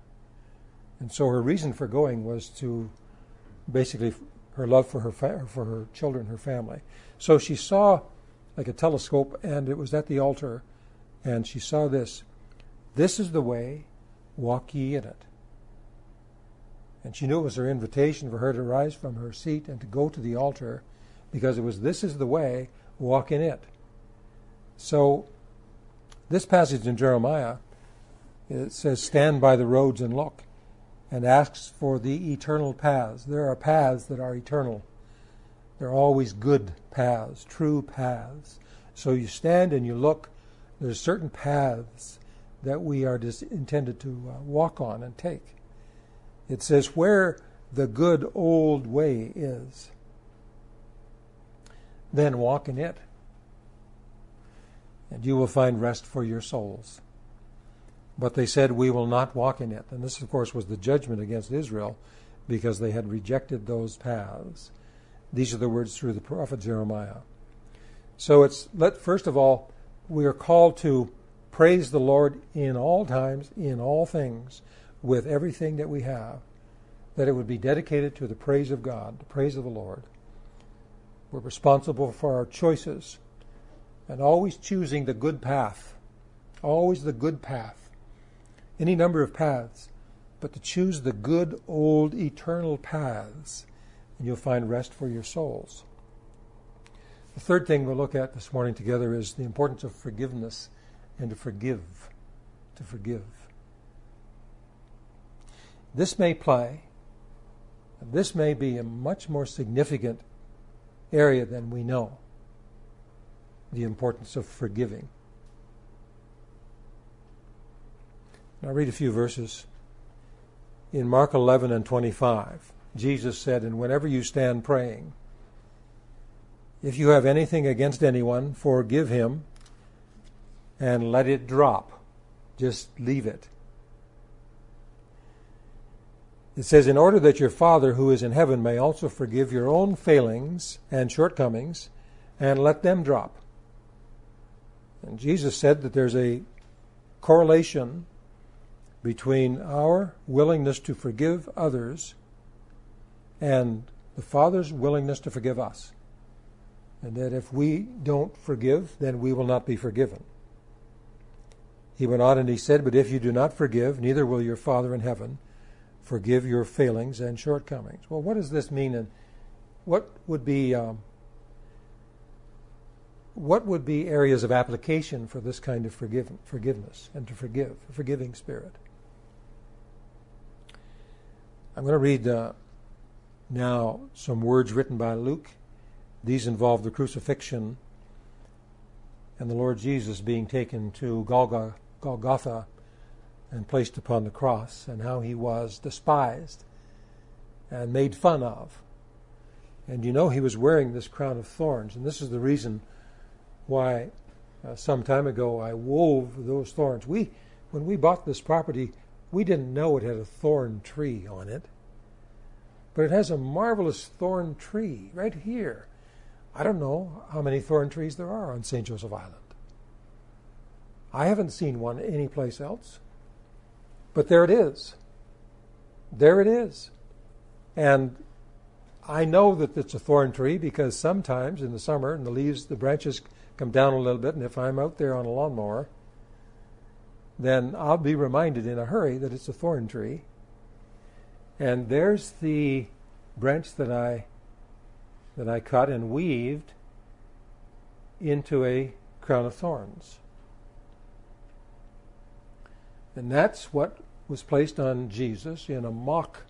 And 0.99 1.11
so 1.11 1.27
her 1.27 1.41
reason 1.41 1.73
for 1.73 1.87
going 1.87 2.25
was 2.25 2.49
to 2.49 2.89
basically 3.71 4.13
her 4.55 4.67
love 4.67 4.87
for 4.87 5.01
her 5.01 5.11
fa- 5.11 5.45
for 5.47 5.65
her 5.65 5.87
children, 5.93 6.27
her 6.27 6.37
family. 6.37 6.81
So 7.17 7.37
she 7.37 7.55
saw 7.55 8.01
like 8.57 8.67
a 8.67 8.73
telescope, 8.73 9.39
and 9.43 9.69
it 9.69 9.77
was 9.77 9.93
at 9.93 10.07
the 10.07 10.19
altar, 10.19 10.63
and 11.23 11.47
she 11.47 11.59
saw 11.59 11.87
this. 11.87 12.23
This 12.95 13.19
is 13.19 13.31
the 13.31 13.41
way, 13.41 13.85
walk 14.35 14.73
ye 14.73 14.95
in 14.95 15.05
it. 15.05 15.23
And 17.03 17.15
she 17.15 17.25
knew 17.25 17.39
it 17.39 17.43
was 17.43 17.55
her 17.55 17.69
invitation 17.69 18.29
for 18.29 18.39
her 18.39 18.53
to 18.53 18.61
rise 18.61 18.93
from 18.93 19.15
her 19.15 19.31
seat 19.31 19.67
and 19.67 19.79
to 19.81 19.87
go 19.87 20.09
to 20.09 20.19
the 20.19 20.35
altar 20.35 20.83
because 21.31 21.57
it 21.57 21.61
was 21.61 21.81
this 21.81 22.03
is 22.03 22.17
the 22.17 22.27
way, 22.27 22.69
walk 22.99 23.31
in 23.31 23.41
it. 23.41 23.63
So 24.77 25.25
this 26.29 26.45
passage 26.45 26.85
in 26.85 26.97
Jeremiah 26.97 27.57
it 28.51 28.73
says, 28.73 29.01
Stand 29.01 29.39
by 29.39 29.55
the 29.55 29.65
roads 29.65 30.01
and 30.01 30.13
look, 30.13 30.43
and 31.11 31.25
asks 31.25 31.73
for 31.77 31.99
the 31.99 32.31
eternal 32.31 32.73
paths. 32.73 33.25
There 33.25 33.49
are 33.49 33.55
paths 33.55 34.05
that 34.05 34.19
are 34.19 34.33
eternal. 34.33 34.83
They're 35.77 35.91
always 35.91 36.31
good 36.31 36.71
paths, 36.89 37.43
true 37.43 37.81
paths. 37.81 38.59
So 38.95 39.11
you 39.11 39.27
stand 39.27 39.73
and 39.73 39.85
you 39.85 39.95
look. 39.95 40.29
There's 40.79 40.99
certain 40.99 41.29
paths 41.29 42.17
that 42.63 42.81
we 42.81 43.03
are 43.03 43.17
just 43.17 43.43
intended 43.43 43.99
to 44.01 44.09
uh, 44.09 44.41
walk 44.43 44.79
on 44.79 45.03
and 45.03 45.17
take. 45.17 45.55
It 46.47 46.61
says, 46.61 46.95
Where 46.95 47.39
the 47.73 47.87
good 47.87 48.29
old 48.33 48.87
way 48.87 49.31
is, 49.35 49.91
then 52.13 52.37
walk 52.37 52.67
in 52.67 52.77
it, 52.77 52.97
and 55.09 55.25
you 55.25 55.35
will 55.35 55.47
find 55.47 55.81
rest 55.81 56.05
for 56.05 56.23
your 56.23 56.41
souls. 56.41 57.01
But 58.21 58.35
they 58.35 58.45
said, 58.45 58.73
We 58.73 58.91
will 58.91 59.07
not 59.07 59.35
walk 59.35 59.61
in 59.61 59.71
it. 59.71 59.85
And 59.89 60.03
this, 60.03 60.21
of 60.21 60.29
course, 60.29 60.53
was 60.53 60.67
the 60.67 60.77
judgment 60.77 61.23
against 61.23 61.51
Israel 61.51 61.97
because 62.47 62.79
they 62.79 62.91
had 62.91 63.09
rejected 63.09 63.65
those 63.65 63.97
paths. 63.97 64.69
These 65.33 65.55
are 65.55 65.57
the 65.57 65.67
words 65.67 65.97
through 65.97 66.13
the 66.13 66.21
prophet 66.21 66.59
Jeremiah. 66.59 67.21
So 68.17 68.43
it's 68.43 68.69
let 68.75 68.97
first 68.97 69.25
of 69.25 69.35
all, 69.35 69.71
we 70.07 70.25
are 70.25 70.33
called 70.33 70.77
to 70.77 71.11
praise 71.49 71.89
the 71.89 71.99
Lord 71.99 72.39
in 72.53 72.77
all 72.77 73.07
times, 73.07 73.49
in 73.57 73.81
all 73.81 74.05
things, 74.05 74.61
with 75.01 75.25
everything 75.25 75.77
that 75.77 75.89
we 75.89 76.03
have, 76.03 76.41
that 77.15 77.27
it 77.27 77.31
would 77.31 77.47
be 77.47 77.57
dedicated 77.57 78.15
to 78.17 78.27
the 78.27 78.35
praise 78.35 78.69
of 78.69 78.83
God, 78.83 79.17
the 79.17 79.25
praise 79.25 79.57
of 79.57 79.63
the 79.63 79.69
Lord. 79.71 80.03
We're 81.31 81.39
responsible 81.39 82.11
for 82.11 82.35
our 82.35 82.45
choices 82.45 83.17
and 84.07 84.21
always 84.21 84.57
choosing 84.57 85.05
the 85.05 85.15
good 85.15 85.41
path, 85.41 85.95
always 86.61 87.03
the 87.03 87.13
good 87.13 87.41
path. 87.41 87.80
Any 88.81 88.95
number 88.95 89.21
of 89.21 89.31
paths, 89.31 89.89
but 90.39 90.53
to 90.53 90.59
choose 90.59 91.01
the 91.01 91.13
good, 91.13 91.61
old, 91.67 92.15
eternal 92.15 92.79
paths, 92.79 93.67
and 94.17 94.25
you'll 94.25 94.35
find 94.35 94.67
rest 94.67 94.91
for 94.91 95.07
your 95.07 95.21
souls. 95.21 95.83
The 97.35 97.41
third 97.41 97.67
thing 97.67 97.85
we'll 97.85 97.95
look 97.95 98.15
at 98.15 98.33
this 98.33 98.51
morning 98.51 98.73
together 98.73 99.13
is 99.13 99.33
the 99.33 99.43
importance 99.43 99.83
of 99.83 99.93
forgiveness 99.93 100.69
and 101.19 101.29
to 101.29 101.35
forgive. 101.35 102.09
To 102.77 102.83
forgive. 102.83 103.21
This 105.93 106.17
may 106.17 106.33
play, 106.33 106.81
this 108.01 108.33
may 108.33 108.55
be 108.55 108.79
a 108.79 108.83
much 108.83 109.29
more 109.29 109.45
significant 109.45 110.21
area 111.13 111.45
than 111.45 111.69
we 111.69 111.83
know 111.83 112.17
the 113.71 113.83
importance 113.83 114.35
of 114.35 114.47
forgiving. 114.47 115.07
I'll 118.63 118.73
read 118.73 118.89
a 118.89 118.93
few 118.93 119.11
verses. 119.11 119.65
In 120.93 121.07
Mark 121.07 121.33
11 121.33 121.71
and 121.71 121.85
25, 121.85 122.71
Jesus 122.95 123.37
said, 123.37 123.63
And 123.63 123.79
whenever 123.79 124.07
you 124.07 124.23
stand 124.23 124.63
praying, 124.63 125.13
if 126.83 126.97
you 126.97 127.09
have 127.09 127.25
anything 127.25 127.65
against 127.65 128.03
anyone, 128.03 128.53
forgive 128.53 129.09
him 129.09 129.43
and 130.79 131.11
let 131.11 131.27
it 131.27 131.47
drop. 131.47 132.03
Just 132.57 132.89
leave 132.99 133.25
it. 133.25 133.47
It 136.57 136.63
says, 136.63 136.87
In 136.87 136.97
order 136.97 137.19
that 137.19 137.39
your 137.39 137.49
Father 137.49 137.93
who 137.93 138.11
is 138.11 138.21
in 138.21 138.33
heaven 138.33 138.61
may 138.61 138.77
also 138.77 139.09
forgive 139.09 139.51
your 139.51 139.69
own 139.69 139.95
failings 139.95 140.79
and 140.91 141.11
shortcomings, 141.11 141.89
and 142.39 142.59
let 142.59 142.83
them 142.83 143.03
drop. 143.03 143.35
And 145.01 145.17
Jesus 145.17 145.55
said 145.55 145.81
that 145.81 145.93
there's 145.93 146.15
a 146.15 146.41
correlation 147.21 148.05
between 149.03 149.61
our 149.61 150.15
willingness 150.27 150.79
to 150.79 150.93
forgive 150.93 151.49
others 151.57 152.15
and 153.39 153.83
the 154.15 154.21
Father's 154.21 154.71
willingness 154.71 155.19
to 155.21 155.31
forgive 155.31 155.59
us. 155.59 155.93
And 157.01 157.15
that 157.15 157.33
if 157.33 157.51
we 157.51 157.79
don't 157.79 158.37
forgive, 158.37 158.95
then 158.99 159.19
we 159.19 159.33
will 159.33 159.47
not 159.47 159.65
be 159.65 159.75
forgiven. 159.75 160.23
He 161.95 162.05
went 162.05 162.21
on 162.21 162.37
and 162.37 162.47
he 162.47 162.57
said, 162.57 162.83
But 162.83 162.95
if 162.95 163.09
you 163.09 163.19
do 163.19 163.31
not 163.31 163.53
forgive, 163.53 163.99
neither 163.99 164.25
will 164.25 164.41
your 164.41 164.55
Father 164.55 164.93
in 164.93 165.01
heaven 165.01 165.39
forgive 166.01 166.45
your 166.45 166.63
failings 166.63 167.19
and 167.19 167.39
shortcomings. 167.39 168.09
Well, 168.09 168.21
what 168.21 168.35
does 168.35 168.51
this 168.51 168.69
mean, 168.69 168.93
and 168.93 169.07
what 169.85 170.11
would 170.27 170.45
be 170.45 170.75
um, 170.75 170.99
what 173.33 173.65
would 173.65 173.85
be 173.85 174.07
areas 174.07 174.43
of 174.43 174.51
application 174.51 175.27
for 175.27 175.39
this 175.39 175.59
kind 175.59 175.85
of 175.85 175.93
forgive, 175.93 176.31
forgiveness 176.43 177.09
and 177.13 177.27
to 177.27 177.33
forgive, 177.33 177.77
a 177.89 177.93
forgiving 177.93 178.33
spirit? 178.33 178.75
I'm 181.73 181.83
going 181.83 181.93
to 181.93 181.99
read 181.99 182.27
uh, 182.27 182.51
now 183.49 184.01
some 184.13 184.41
words 184.41 184.73
written 184.73 184.97
by 184.97 185.13
Luke. 185.13 185.51
These 186.21 186.45
involve 186.45 186.83
the 186.83 186.91
crucifixion 186.91 187.77
and 189.39 189.49
the 189.49 189.55
Lord 189.55 189.77
Jesus 189.77 190.19
being 190.19 190.47
taken 190.47 190.91
to 190.91 191.23
Golgotha 191.23 192.67
and 193.51 193.67
placed 193.69 193.97
upon 193.97 194.25
the 194.25 194.29
cross, 194.29 194.87
and 194.87 195.01
how 195.01 195.21
he 195.21 195.33
was 195.33 195.79
despised 195.79 196.65
and 197.69 197.91
made 197.93 198.15
fun 198.15 198.43
of. 198.43 198.81
And 199.87 200.03
you 200.05 200.11
know 200.11 200.29
he 200.29 200.39
was 200.39 200.57
wearing 200.57 200.91
this 200.91 201.07
crown 201.07 201.37
of 201.37 201.47
thorns, 201.47 201.95
and 201.95 202.05
this 202.05 202.21
is 202.21 202.29
the 202.29 202.39
reason 202.39 202.81
why 203.67 204.11
uh, 204.65 204.75
some 204.75 205.03
time 205.03 205.25
ago 205.25 205.59
I 205.59 205.73
wove 205.73 206.45
those 206.45 206.71
thorns. 206.71 207.07
We, 207.07 207.29
when 207.71 207.85
we 207.85 207.95
bought 207.95 208.25
this 208.25 208.41
property, 208.41 208.91
we 209.31 209.43
didn't 209.43 209.73
know 209.73 209.97
it 209.97 210.03
had 210.03 210.17
a 210.17 210.25
thorn 210.25 210.81
tree 210.83 211.25
on 211.27 211.49
it, 211.49 211.65
but 212.93 213.03
it 213.03 213.11
has 213.11 213.31
a 213.31 213.37
marvelous 213.37 214.07
thorn 214.07 214.55
tree 214.55 215.09
right 215.13 215.33
here. 215.33 215.87
I 216.53 216.63
don't 216.63 216.79
know 216.79 217.23
how 217.31 217.41
many 217.41 217.61
thorn 217.61 217.89
trees 217.89 218.17
there 218.17 218.29
are 218.29 218.51
on 218.51 218.63
St. 218.63 218.85
Joseph 218.85 219.13
Island. 219.13 219.35
I 221.13 221.27
haven't 221.27 221.51
seen 221.51 221.79
one 221.79 221.99
anyplace 221.99 222.59
else. 222.59 222.99
But 224.13 224.27
there 224.27 224.43
it 224.43 224.49
is. 224.49 224.95
There 226.11 226.41
it 226.41 226.47
is. 226.47 226.91
And 227.75 228.15
I 229.07 229.25
know 229.25 229.55
that 229.55 229.77
it's 229.77 229.93
a 229.93 229.99
thorn 229.99 230.31
tree 230.31 230.57
because 230.57 230.97
sometimes 230.97 231.61
in 231.61 231.71
the 231.71 231.79
summer, 231.79 232.13
and 232.13 232.25
the 232.25 232.31
leaves, 232.31 232.65
the 232.65 232.75
branches 232.75 233.21
come 233.57 233.71
down 233.71 233.93
a 233.93 233.99
little 233.99 234.19
bit, 234.19 234.35
and 234.35 234.43
if 234.43 234.57
I'm 234.57 234.79
out 234.79 234.97
there 234.97 235.15
on 235.15 235.25
a 235.25 235.29
lawnmower, 235.29 235.87
then 237.45 237.75
I'll 237.77 237.97
be 237.97 238.15
reminded 238.15 238.67
in 238.67 238.77
a 238.77 238.85
hurry 238.85 239.17
that 239.17 239.33
it's 239.33 239.47
a 239.47 239.53
thorn 239.53 239.87
tree. 239.87 240.21
And 241.59 241.89
there's 241.89 242.33
the 242.41 242.87
branch 243.37 243.75
that 243.75 243.91
I 243.91 244.25
that 245.37 245.47
I 245.47 245.59
cut 245.59 245.89
and 245.89 246.09
weaved 246.09 246.73
into 248.19 248.65
a 248.65 248.93
crown 249.21 249.45
of 249.45 249.55
thorns. 249.55 250.19
And 253.15 253.31
that's 253.31 253.73
what 253.73 253.97
was 254.27 254.43
placed 254.43 254.79
on 254.79 255.09
Jesus 255.09 255.69
in 255.69 255.85
a 255.85 255.91
mock 255.91 256.43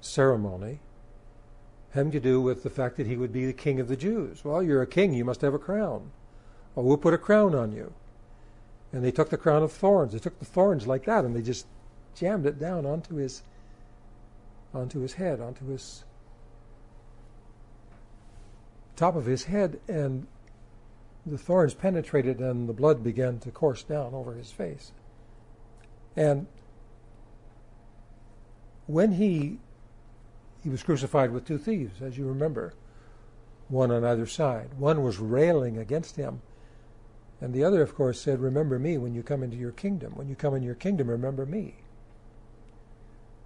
ceremony 0.00 0.80
having 1.94 2.12
to 2.12 2.20
do 2.20 2.40
with 2.40 2.64
the 2.64 2.70
fact 2.70 2.96
that 2.96 3.06
he 3.06 3.16
would 3.16 3.32
be 3.32 3.46
the 3.46 3.52
king 3.52 3.78
of 3.78 3.86
the 3.86 3.96
Jews. 3.96 4.44
Well, 4.44 4.62
you're 4.62 4.82
a 4.82 4.86
king, 4.86 5.14
you 5.14 5.24
must 5.24 5.42
have 5.42 5.54
a 5.54 5.58
crown. 5.58 6.10
Well, 6.74 6.84
we'll 6.84 6.96
put 6.96 7.14
a 7.14 7.18
crown 7.18 7.54
on 7.54 7.72
you. 7.72 7.92
And 8.94 9.02
they 9.02 9.10
took 9.10 9.28
the 9.28 9.36
crown 9.36 9.64
of 9.64 9.72
thorns. 9.72 10.12
They 10.12 10.20
took 10.20 10.38
the 10.38 10.44
thorns 10.44 10.86
like 10.86 11.04
that 11.06 11.24
and 11.24 11.34
they 11.34 11.42
just 11.42 11.66
jammed 12.14 12.46
it 12.46 12.60
down 12.60 12.86
onto 12.86 13.16
his 13.16 13.42
onto 14.72 15.00
his 15.00 15.14
head, 15.14 15.40
onto 15.40 15.66
his 15.66 16.04
top 18.94 19.16
of 19.16 19.26
his 19.26 19.44
head, 19.44 19.80
and 19.88 20.28
the 21.26 21.36
thorns 21.36 21.74
penetrated 21.74 22.38
and 22.38 22.68
the 22.68 22.72
blood 22.72 23.02
began 23.02 23.40
to 23.40 23.50
course 23.50 23.82
down 23.82 24.14
over 24.14 24.34
his 24.34 24.52
face. 24.52 24.92
And 26.14 26.46
when 28.86 29.14
he 29.14 29.58
he 30.62 30.68
was 30.68 30.84
crucified 30.84 31.32
with 31.32 31.44
two 31.44 31.58
thieves, 31.58 32.00
as 32.00 32.16
you 32.16 32.26
remember, 32.28 32.74
one 33.66 33.90
on 33.90 34.04
either 34.04 34.26
side. 34.26 34.70
One 34.78 35.02
was 35.02 35.18
railing 35.18 35.78
against 35.78 36.14
him, 36.14 36.42
and 37.40 37.52
the 37.52 37.64
other, 37.64 37.82
of 37.82 37.94
course, 37.94 38.20
said, 38.20 38.40
Remember 38.40 38.78
me 38.78 38.96
when 38.96 39.14
you 39.14 39.22
come 39.22 39.42
into 39.42 39.56
your 39.56 39.72
kingdom. 39.72 40.12
When 40.14 40.28
you 40.28 40.34
come 40.34 40.54
in 40.54 40.62
your 40.62 40.74
kingdom, 40.74 41.08
remember 41.08 41.44
me. 41.44 41.74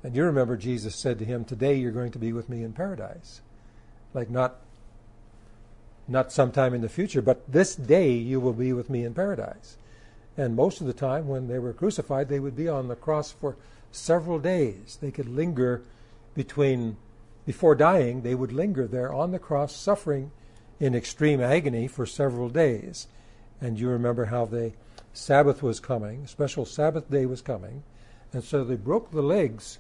And 0.03 0.15
you 0.15 0.25
remember 0.25 0.57
Jesus 0.57 0.95
said 0.95 1.19
to 1.19 1.25
him, 1.25 1.45
Today 1.45 1.75
you're 1.75 1.91
going 1.91 2.13
to 2.13 2.19
be 2.19 2.33
with 2.33 2.49
me 2.49 2.63
in 2.63 2.73
paradise. 2.73 3.41
Like 4.15 4.31
not 4.31 4.57
not 6.11 6.33
sometime 6.33 6.73
in 6.73 6.81
the 6.81 6.89
future, 6.89 7.21
but 7.21 7.51
this 7.51 7.75
day 7.75 8.13
you 8.13 8.41
will 8.41 8.55
be 8.55 8.73
with 8.73 8.89
me 8.89 9.05
in 9.05 9.13
paradise. 9.13 9.77
And 10.39 10.57
most 10.57 10.81
of 10.81 10.87
the 10.87 10.95
time 10.95 11.29
when 11.29 11.49
they 11.49 11.59
were 11.59 11.75
crucified, 11.75 12.29
they 12.29 12.41
would 12.41 12.57
be 12.57 12.69
on 12.69 12.89
the 12.89 12.97
cross 12.97 13.31
for 13.31 13.57
several 13.93 14.39
days. 14.39 14.97
They 15.01 15.11
could 15.11 15.29
linger 15.29 15.83
between 16.35 16.97
before 17.45 17.75
dying, 17.75 18.23
they 18.23 18.35
would 18.35 18.53
linger 18.53 18.87
there 18.87 19.13
on 19.13 19.33
the 19.33 19.39
cross, 19.39 19.75
suffering 19.75 20.31
in 20.79 20.95
extreme 20.95 21.41
agony 21.41 21.89
for 21.89 22.05
several 22.05 22.51
days. 22.51 23.07
And 23.61 23.79
you 23.79 23.89
remember 23.89 24.27
how 24.27 24.45
the 24.45 24.73
Sabbath 25.13 25.63
was 25.63 25.81
coming, 25.81 26.27
special 26.27 26.65
Sabbath 26.65 27.11
day 27.11 27.27
was 27.27 27.43
coming, 27.43 27.83
and 28.33 28.45
so 28.45 28.63
they 28.63 28.77
broke 28.77 29.11
the 29.11 29.23
legs 29.23 29.79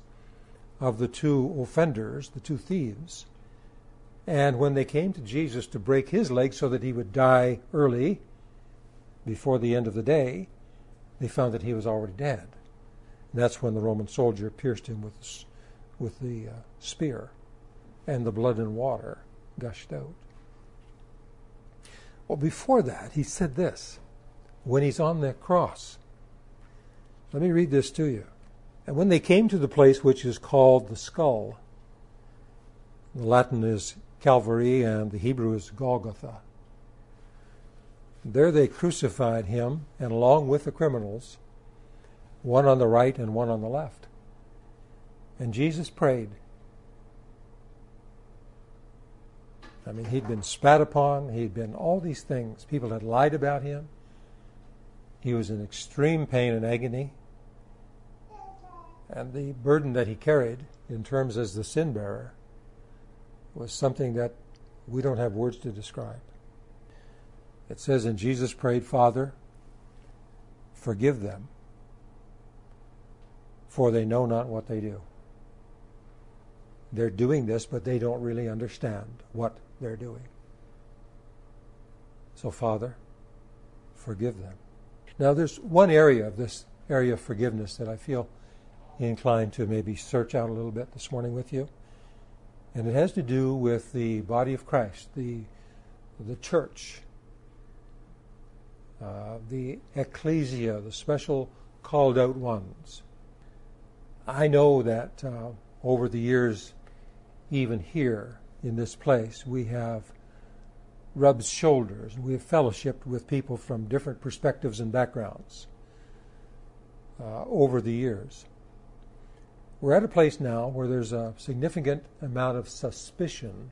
of 0.81 0.99
the 0.99 1.09
two 1.09 1.57
offenders, 1.61 2.31
the 2.31 2.41
two 2.41 2.57
thieves. 2.57 3.27
And 4.27 4.59
when 4.59 4.75
they 4.75 4.85
came 4.85 5.13
to 5.13 5.21
Jesus 5.21 5.67
to 5.69 5.79
break 5.79 6.11
his 6.11 6.31
leg 6.31 6.53
so 6.53 6.69
that 6.69 6.83
he 6.83 6.93
would 6.93 7.13
die 7.13 7.61
early, 7.73 8.21
before 9.27 9.59
the 9.59 9.75
end 9.75 9.87
of 9.87 9.95
the 9.95 10.03
day, 10.03 10.49
they 11.21 11.29
found 11.29 11.53
that 11.53 11.63
he 11.63 11.75
was 11.75 11.87
already 11.87 12.15
dead. 12.15 12.49
And 13.33 13.43
that's 13.43 13.63
when 13.63 13.75
the 13.75 13.81
Roman 13.81 14.09
soldier 14.09 14.51
pierced 14.51 14.87
him 14.87 15.03
with, 15.03 15.45
with 15.99 16.19
the 16.21 16.49
uh, 16.49 16.53
spear 16.81 17.31
and 18.07 18.25
the 18.25 18.33
blood 18.33 18.59
and 18.59 18.75
water 18.75 19.19
gushed 19.59 19.93
out. 19.93 20.15
Well, 22.29 22.37
before 22.37 22.83
that, 22.83 23.13
he 23.13 23.23
said 23.23 23.57
this 23.57 23.99
when 24.65 24.83
he's 24.83 25.01
on 25.01 25.23
the 25.23 25.33
cross. 25.33 25.99
Let 27.33 27.43
me 27.43 27.51
read 27.51 27.71
this 27.71 27.91
to 27.93 28.05
you. 28.05 28.27
And 28.87 28.97
when 28.97 29.09
they 29.09 29.21
came 29.21 29.49
to 29.49 29.59
the 29.59 29.69
place 29.69 30.05
which 30.05 30.25
is 30.25 30.39
called 30.39 30.89
the 30.89 30.97
skull, 30.97 31.59
the 33.15 33.25
Latin 33.25 33.65
is 33.65 33.97
Calvary 34.21 34.83
and 34.83 35.11
the 35.11 35.19
Hebrew 35.19 35.55
is 35.55 35.71
Golgotha. 35.71 36.37
There 38.25 38.51
they 38.51 38.69
crucified 38.69 39.47
him, 39.47 39.87
and 39.99 40.13
along 40.13 40.49
with 40.49 40.65
the 40.65 40.73
criminals, 40.73 41.39
one 42.43 42.67
on 42.67 42.79
the 42.79 42.87
right 42.87 43.17
and 43.17 43.35
one 43.35 43.49
on 43.49 43.63
the 43.63 43.69
left. 43.69 44.07
And 45.39 45.55
Jesus 45.55 45.89
prayed, 45.89 46.31
I 49.89 49.93
mean, 49.93 50.05
he'd 50.07 50.29
been 50.29 50.43
spat 50.43 50.83
upon, 50.83 51.31
he'd 51.31 51.55
been 51.55 51.75
all 51.75 51.99
these 51.99 52.23
things. 52.23 52.65
People 52.67 52.91
had 52.91 53.03
lied 53.03 53.33
about 53.33 53.63
him. 53.63 53.89
He 55.21 55.33
was 55.33 55.49
in 55.49 55.65
extreme 55.65 56.27
pain 56.27 56.53
and 56.53 56.65
agony. 56.65 57.13
And 59.09 59.33
the 59.33 59.53
burden 59.53 59.95
that 59.95 60.07
he 60.07 60.15
carried, 60.15 60.67
in 60.91 61.05
terms 61.05 61.39
as 61.39 61.55
the 61.55 61.65
sin 61.65 61.95
bearer, 61.95 62.35
was 63.55 63.73
something 63.73 64.13
that 64.15 64.35
we 64.87 65.01
don't 65.01 65.17
have 65.17 65.33
words 65.33 65.57
to 65.59 65.71
describe. 65.71 66.21
It 67.71 67.81
says, 67.81 68.05
And 68.05 68.19
Jesus 68.19 68.53
prayed, 68.53 68.85
Father, 68.85 69.33
forgive 70.75 71.21
them, 71.21 71.49
for 73.69 73.91
they 73.91 74.05
know 74.05 74.27
not 74.27 74.49
what 74.49 74.67
they 74.67 74.81
do. 74.81 75.01
They're 76.93 77.11
doing 77.11 77.47
this, 77.47 77.65
but 77.65 77.85
they 77.85 77.99
don't 77.99 78.21
really 78.21 78.49
understand 78.49 79.23
what 79.33 79.57
they're 79.81 79.97
doing. 79.97 80.23
So, 82.35 82.51
Father, 82.51 82.97
forgive 83.95 84.41
them. 84.41 84.55
Now, 85.19 85.35
there's 85.35 85.59
one 85.59 85.91
area 85.91 86.27
of 86.27 86.37
this 86.37 86.67
area 86.89 87.15
of 87.15 87.21
forgiveness 87.21 87.77
that 87.77 87.89
I 87.89 87.97
feel 87.97 88.29
inclined 88.99 89.53
to 89.55 89.67
maybe 89.67 89.97
search 89.97 90.35
out 90.35 90.49
a 90.49 90.53
little 90.53 90.71
bit 90.71 90.93
this 90.93 91.11
morning 91.13 91.35
with 91.35 91.53
you. 91.53 91.69
And 92.75 92.87
it 92.87 92.95
has 92.95 93.13
to 93.13 93.23
do 93.23 93.55
with 93.55 93.93
the 93.93 94.21
body 94.23 94.55
of 94.55 94.67
Christ, 94.67 95.09
the, 95.15 95.41
the 96.21 96.37
church, 96.37 97.01
uh, 99.03 99.39
the 99.49 99.79
ecclesia, 99.95 100.81
the 100.81 100.93
special 100.93 101.51
called 101.83 102.19
out 102.19 102.37
ones. 102.37 103.03
I 104.27 104.49
know 104.49 104.83
that 104.83 105.25
uh, 105.25 105.51
over 105.83 106.09
the 106.09 106.21
years, 106.21 106.75
even 107.51 107.81
here, 107.81 108.39
in 108.63 108.77
this 108.77 108.95
place. 108.95 109.47
We 109.47 109.65
have 109.65 110.05
rubbed 111.15 111.45
shoulders. 111.45 112.17
We 112.19 112.33
have 112.33 112.49
fellowshipped 112.49 113.07
with 113.07 113.27
people 113.27 113.57
from 113.57 113.89
different 113.89 114.21
perspectives 114.21 114.81
and 114.81 114.93
backgrounds 114.93 115.67
uh, 117.21 117.45
over 117.45 117.81
the 117.81 117.93
years. 117.93 118.45
We're 119.81 119.95
at 119.95 120.05
a 120.05 120.09
place 120.09 120.41
now 120.41 120.69
where 120.69 120.89
there's 120.89 121.13
a 121.13 121.35
significant 121.37 122.05
amount 122.21 122.59
of 122.59 122.69
suspicion 122.69 123.71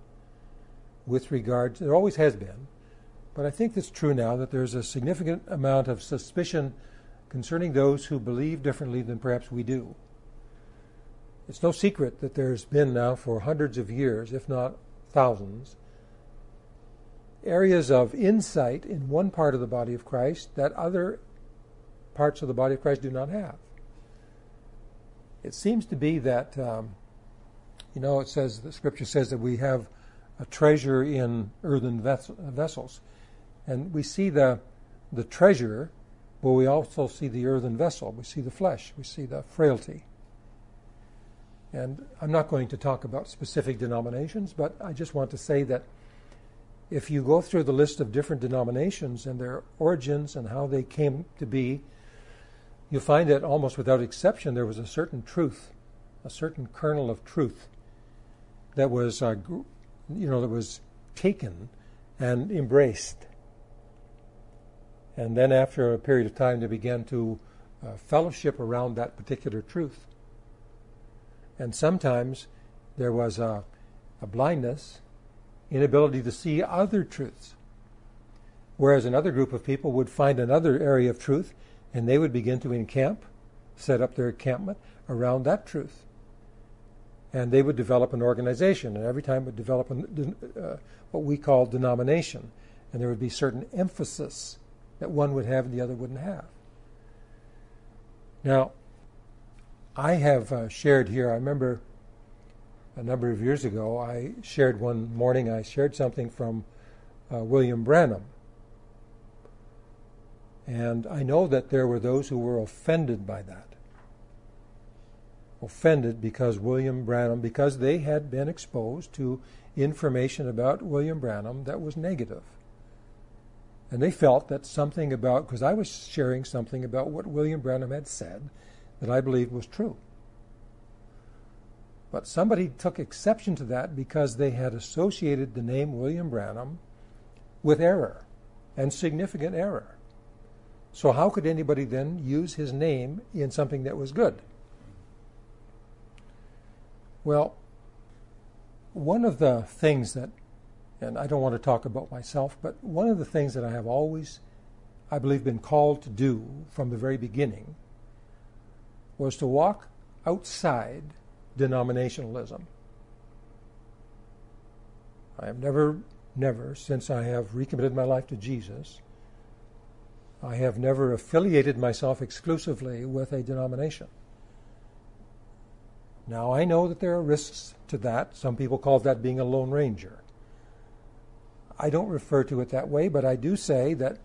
with 1.07 1.31
regard, 1.31 1.76
to, 1.76 1.85
there 1.85 1.95
always 1.95 2.16
has 2.16 2.37
been, 2.37 2.69
but 3.35 3.45
I 3.45 3.50
think 3.50 3.76
it's 3.76 3.90
true 3.90 4.14
now 4.14 4.37
that 4.37 4.50
there's 4.50 4.75
a 4.75 4.83
significant 4.83 5.43
amount 5.47 5.88
of 5.88 6.02
suspicion 6.02 6.75
concerning 7.28 7.73
those 7.73 8.07
who 8.07 8.19
believe 8.19 8.62
differently 8.62 9.02
than 9.02 9.19
perhaps 9.19 9.50
we 9.50 9.62
do. 9.62 9.95
It's 11.49 11.62
no 11.62 11.73
secret 11.73 12.21
that 12.21 12.35
there's 12.35 12.65
been 12.65 12.93
now 12.93 13.15
for 13.15 13.41
hundreds 13.41 13.79
of 13.79 13.91
years, 13.91 14.33
if 14.33 14.49
not 14.49 14.76
thousands, 15.11 15.76
areas 17.45 17.91
of 17.91 18.15
insight 18.15 18.85
in 18.85 19.09
one 19.09 19.31
part 19.31 19.55
of 19.55 19.61
the 19.61 19.67
body 19.67 19.95
of 19.95 20.05
Christ 20.05 20.55
that 20.57 20.73
other 20.73 21.21
parts 22.15 22.43
of 22.43 22.49
the 22.49 22.55
body 22.55 22.75
of 22.75 22.83
Christ 22.83 23.03
do 23.03 23.11
not 23.11 23.29
have. 23.29 23.57
It 25.45 25.55
seems 25.55 25.87
to 25.87 25.97
be 25.97 26.19
that, 26.19 26.59
um, 26.59 26.97
you 27.95 28.00
know, 28.00 28.19
it 28.19 28.29
says, 28.29 28.61
the 28.61 28.73
scripture 28.73 29.05
says 29.05 29.31
that 29.31 29.38
we 29.38 29.59
have 29.59 29.87
a 30.41 30.47
treasure 30.47 31.05
in 31.05 31.50
earthen 31.62 32.03
vessels. 32.03 33.00
And 33.67 33.93
we 33.93 34.03
see 34.03 34.29
the, 34.29 34.59
the 35.12 35.25
treasure, 35.25 35.91
but 36.43 36.50
we 36.50 36.67
also 36.67 37.07
see 37.07 37.29
the 37.29 37.47
earthen 37.47 37.76
vessel. 37.76 38.12
We 38.12 38.25
see 38.25 38.41
the 38.41 38.50
flesh. 38.50 38.93
We 38.99 39.05
see 39.05 39.25
the 39.25 39.45
frailty. 39.45 40.05
And 41.76 42.06
I'm 42.23 42.33
not 42.33 42.49
going 42.49 42.68
to 42.68 42.78
talk 42.78 43.04
about 43.04 43.28
specific 43.28 43.78
denominations, 43.78 44.54
but 44.54 44.75
I 44.80 44.95
just 44.95 45.14
want 45.14 45.30
to 45.33 45.37
say 45.37 45.62
that 45.64 45.85
if 46.90 47.11
you 47.11 47.23
go 47.23 47.42
through 47.42 47.64
the 47.64 47.73
list 47.73 48.00
of 48.00 48.12
different 48.12 48.40
denominations 48.40 49.26
and 49.26 49.38
their 49.38 49.62
origins 49.78 50.37
and 50.37 50.49
how 50.49 50.66
they 50.66 50.83
came 50.83 51.26
to 51.38 51.45
be, 51.45 51.83
you'll 52.88 53.02
find 53.02 53.28
that 53.28 53.45
almost 53.45 53.76
without 53.76 54.00
exception 54.00 54.54
there 54.54 54.64
was 54.64 54.78
a 54.78 54.87
certain 54.87 55.23
truth, 55.23 55.75
a 56.25 56.30
certain 56.30 56.66
kernel 56.68 57.11
of 57.11 57.23
truth 57.26 57.68
that 58.75 58.90
was, 58.90 59.21
uh, 59.21 59.35
you 60.09 60.30
know, 60.30 60.40
that 60.40 60.49
was 60.49 60.80
taken 61.14 61.68
and 62.18 62.50
embraced. 62.50 63.26
And 65.14 65.37
then 65.37 65.52
after 65.52 65.92
a 65.92 65.99
period 65.99 66.26
of 66.26 66.35
time, 66.35 66.61
they 66.61 66.68
began 66.68 67.04
to 67.04 67.38
uh, 67.87 67.99
fellowship 67.99 68.59
around 68.59 68.95
that 68.95 69.14
particular 69.18 69.61
truth. 69.61 70.06
And 71.59 71.75
sometimes 71.75 72.47
there 72.97 73.13
was 73.13 73.39
a, 73.39 73.65
a 74.21 74.27
blindness, 74.27 75.01
inability 75.71 76.23
to 76.23 76.33
see 76.33 76.63
other 76.63 77.05
truths. 77.05 77.55
Whereas 78.77 79.05
another 79.05 79.33
group 79.33 79.53
of 79.53 79.65
people 79.65 79.93
would 79.93 80.11
find 80.11 80.39
another 80.39 80.79
area 80.79 81.11
of 81.11 81.19
truth 81.19 81.55
and 81.95 82.07
they 82.07 82.19
would 82.19 82.33
begin 82.33 82.61
to 82.61 82.73
encamp, 82.73 83.25
set 83.75 84.03
up 84.03 84.15
their 84.15 84.29
encampment 84.29 84.79
around 85.09 85.45
that 85.45 85.67
truth. 85.67 86.05
And 87.33 87.51
they 87.51 87.63
would 87.63 87.77
develop 87.77 88.13
an 88.13 88.23
organization, 88.23 88.97
and 88.97 89.05
every 89.05 89.23
time 89.23 89.45
would 89.45 89.57
develop 89.57 89.91
an, 89.91 90.37
uh, 90.61 90.77
what 91.11 91.25
we 91.25 91.37
call 91.37 91.67
denomination. 91.67 92.51
And 92.93 93.01
there 93.01 93.09
would 93.09 93.21
be 93.21 93.29
certain 93.29 93.67
emphasis 93.75 94.59
that 95.01 95.11
one 95.11 95.35
would 95.35 95.47
have 95.47 95.67
and 95.67 95.75
the 95.75 95.81
other 95.81 95.95
wouldn't 95.95 96.21
have. 96.21 96.45
Now, 98.45 98.73
I 99.99 100.15
have 100.15 100.53
uh, 100.53 100.69
shared 100.69 101.09
here, 101.09 101.31
I 101.31 101.35
remember 101.35 101.81
a 102.97 103.03
number 103.03 103.31
of 103.31 103.41
years 103.41 103.65
ago, 103.65 103.99
I 103.99 104.33
shared 104.43 104.79
one 104.79 105.15
morning, 105.17 105.50
I 105.50 105.62
shared 105.62 105.97
something 105.97 106.29
from 106.29 106.67
uh, 107.33 107.38
William 107.38 107.83
Branham. 107.83 108.25
And 110.67 111.07
I 111.07 111.23
know 111.23 111.47
that 111.47 111.71
there 111.71 111.87
were 111.87 111.99
those 111.99 112.29
who 112.29 112.38
were 112.38 112.59
offended 112.59 113.26
by 113.26 113.41
that. 113.43 113.69
Offended 115.62 116.21
because 116.21 116.59
William 116.59 117.07
Branham, 117.07 117.41
because 117.41 117.79
they 117.79 117.99
had 117.99 118.31
been 118.31 118.50
exposed 118.50 119.15
to 119.15 119.41
information 119.76 120.47
about 120.47 120.83
William 120.83 121.21
Branham 121.21 121.65
that 121.65 121.81
was 121.81 121.97
negative. 121.97 122.43
And 123.91 124.03
they 124.03 124.11
felt 124.11 124.49
that 124.49 124.67
something 124.67 125.11
about, 125.11 125.47
because 125.47 125.62
I 125.62 125.73
was 125.73 125.88
sharing 125.88 126.45
something 126.45 126.85
about 126.85 127.09
what 127.09 127.26
William 127.26 127.61
Branham 127.61 127.93
had 127.93 128.07
said 128.07 128.50
that 129.00 129.11
I 129.11 129.21
believed 129.21 129.53
was 129.53 129.67
true. 129.67 129.97
But 132.11 132.26
somebody 132.26 132.71
took 132.79 132.99
exception 132.99 133.57
to 133.57 133.65
that 133.65 133.95
because 133.95 134.37
they 134.37 134.50
had 134.50 134.73
associated 134.73 135.55
the 135.55 135.62
name 135.62 135.99
William 135.99 136.31
Branham 136.31 136.79
with 137.62 137.81
error 137.81 138.25
and 138.76 138.93
significant 138.93 139.55
error. 139.55 139.97
So, 140.93 141.12
how 141.12 141.29
could 141.29 141.47
anybody 141.47 141.85
then 141.85 142.23
use 142.25 142.55
his 142.55 142.73
name 142.73 143.21
in 143.35 143.50
something 143.50 143.83
that 143.83 143.99
was 143.99 144.12
good? 144.12 144.41
Well, 147.23 147.55
one 148.95 149.25
of 149.25 149.38
the 149.38 149.62
things 149.62 150.15
that, 150.15 150.31
and 151.00 151.19
I 151.19 151.26
don't 151.26 151.43
want 151.43 151.55
to 151.55 151.59
talk 151.59 151.85
about 151.85 152.11
myself, 152.11 152.57
but 152.62 152.83
one 152.83 153.09
of 153.09 153.19
the 153.19 153.26
things 153.26 153.53
that 153.55 153.65
I 153.65 153.71
have 153.73 153.87
always, 153.87 154.41
I 155.11 155.19
believe, 155.19 155.45
been 155.45 155.59
called 155.59 156.00
to 156.03 156.09
do 156.09 156.65
from 156.71 156.88
the 156.88 156.97
very 156.97 157.19
beginning 157.19 157.75
was 159.19 159.37
to 159.37 159.47
walk 159.47 159.89
outside 160.27 161.03
denominationalism. 161.59 162.63
I 165.39 165.47
have 165.47 165.59
never, 165.59 165.99
never, 166.35 166.75
since 166.75 167.11
I 167.11 167.25
have 167.25 167.55
recommitted 167.55 167.95
my 167.95 168.05
life 168.05 168.27
to 168.29 168.37
Jesus, 168.37 169.01
I 170.43 170.57
have 170.57 170.79
never 170.79 171.13
affiliated 171.13 171.79
myself 171.79 172.23
exclusively 172.23 173.05
with 173.05 173.33
a 173.33 173.43
denomination. 173.43 174.09
Now, 176.27 176.53
I 176.53 176.65
know 176.65 176.89
that 176.89 177.01
there 177.01 177.15
are 177.15 177.23
risks 177.23 177.75
to 177.89 177.99
that. 177.99 178.37
Some 178.37 178.57
people 178.57 178.79
call 178.79 178.99
that 179.01 179.23
being 179.23 179.39
a 179.39 179.45
Lone 179.45 179.71
Ranger. 179.71 180.19
I 181.79 181.91
don't 181.91 182.09
refer 182.09 182.43
to 182.45 182.61
it 182.61 182.71
that 182.71 182.89
way, 182.89 183.09
but 183.09 183.25
I 183.25 183.37
do 183.37 183.57
say 183.57 183.95
that 183.95 184.19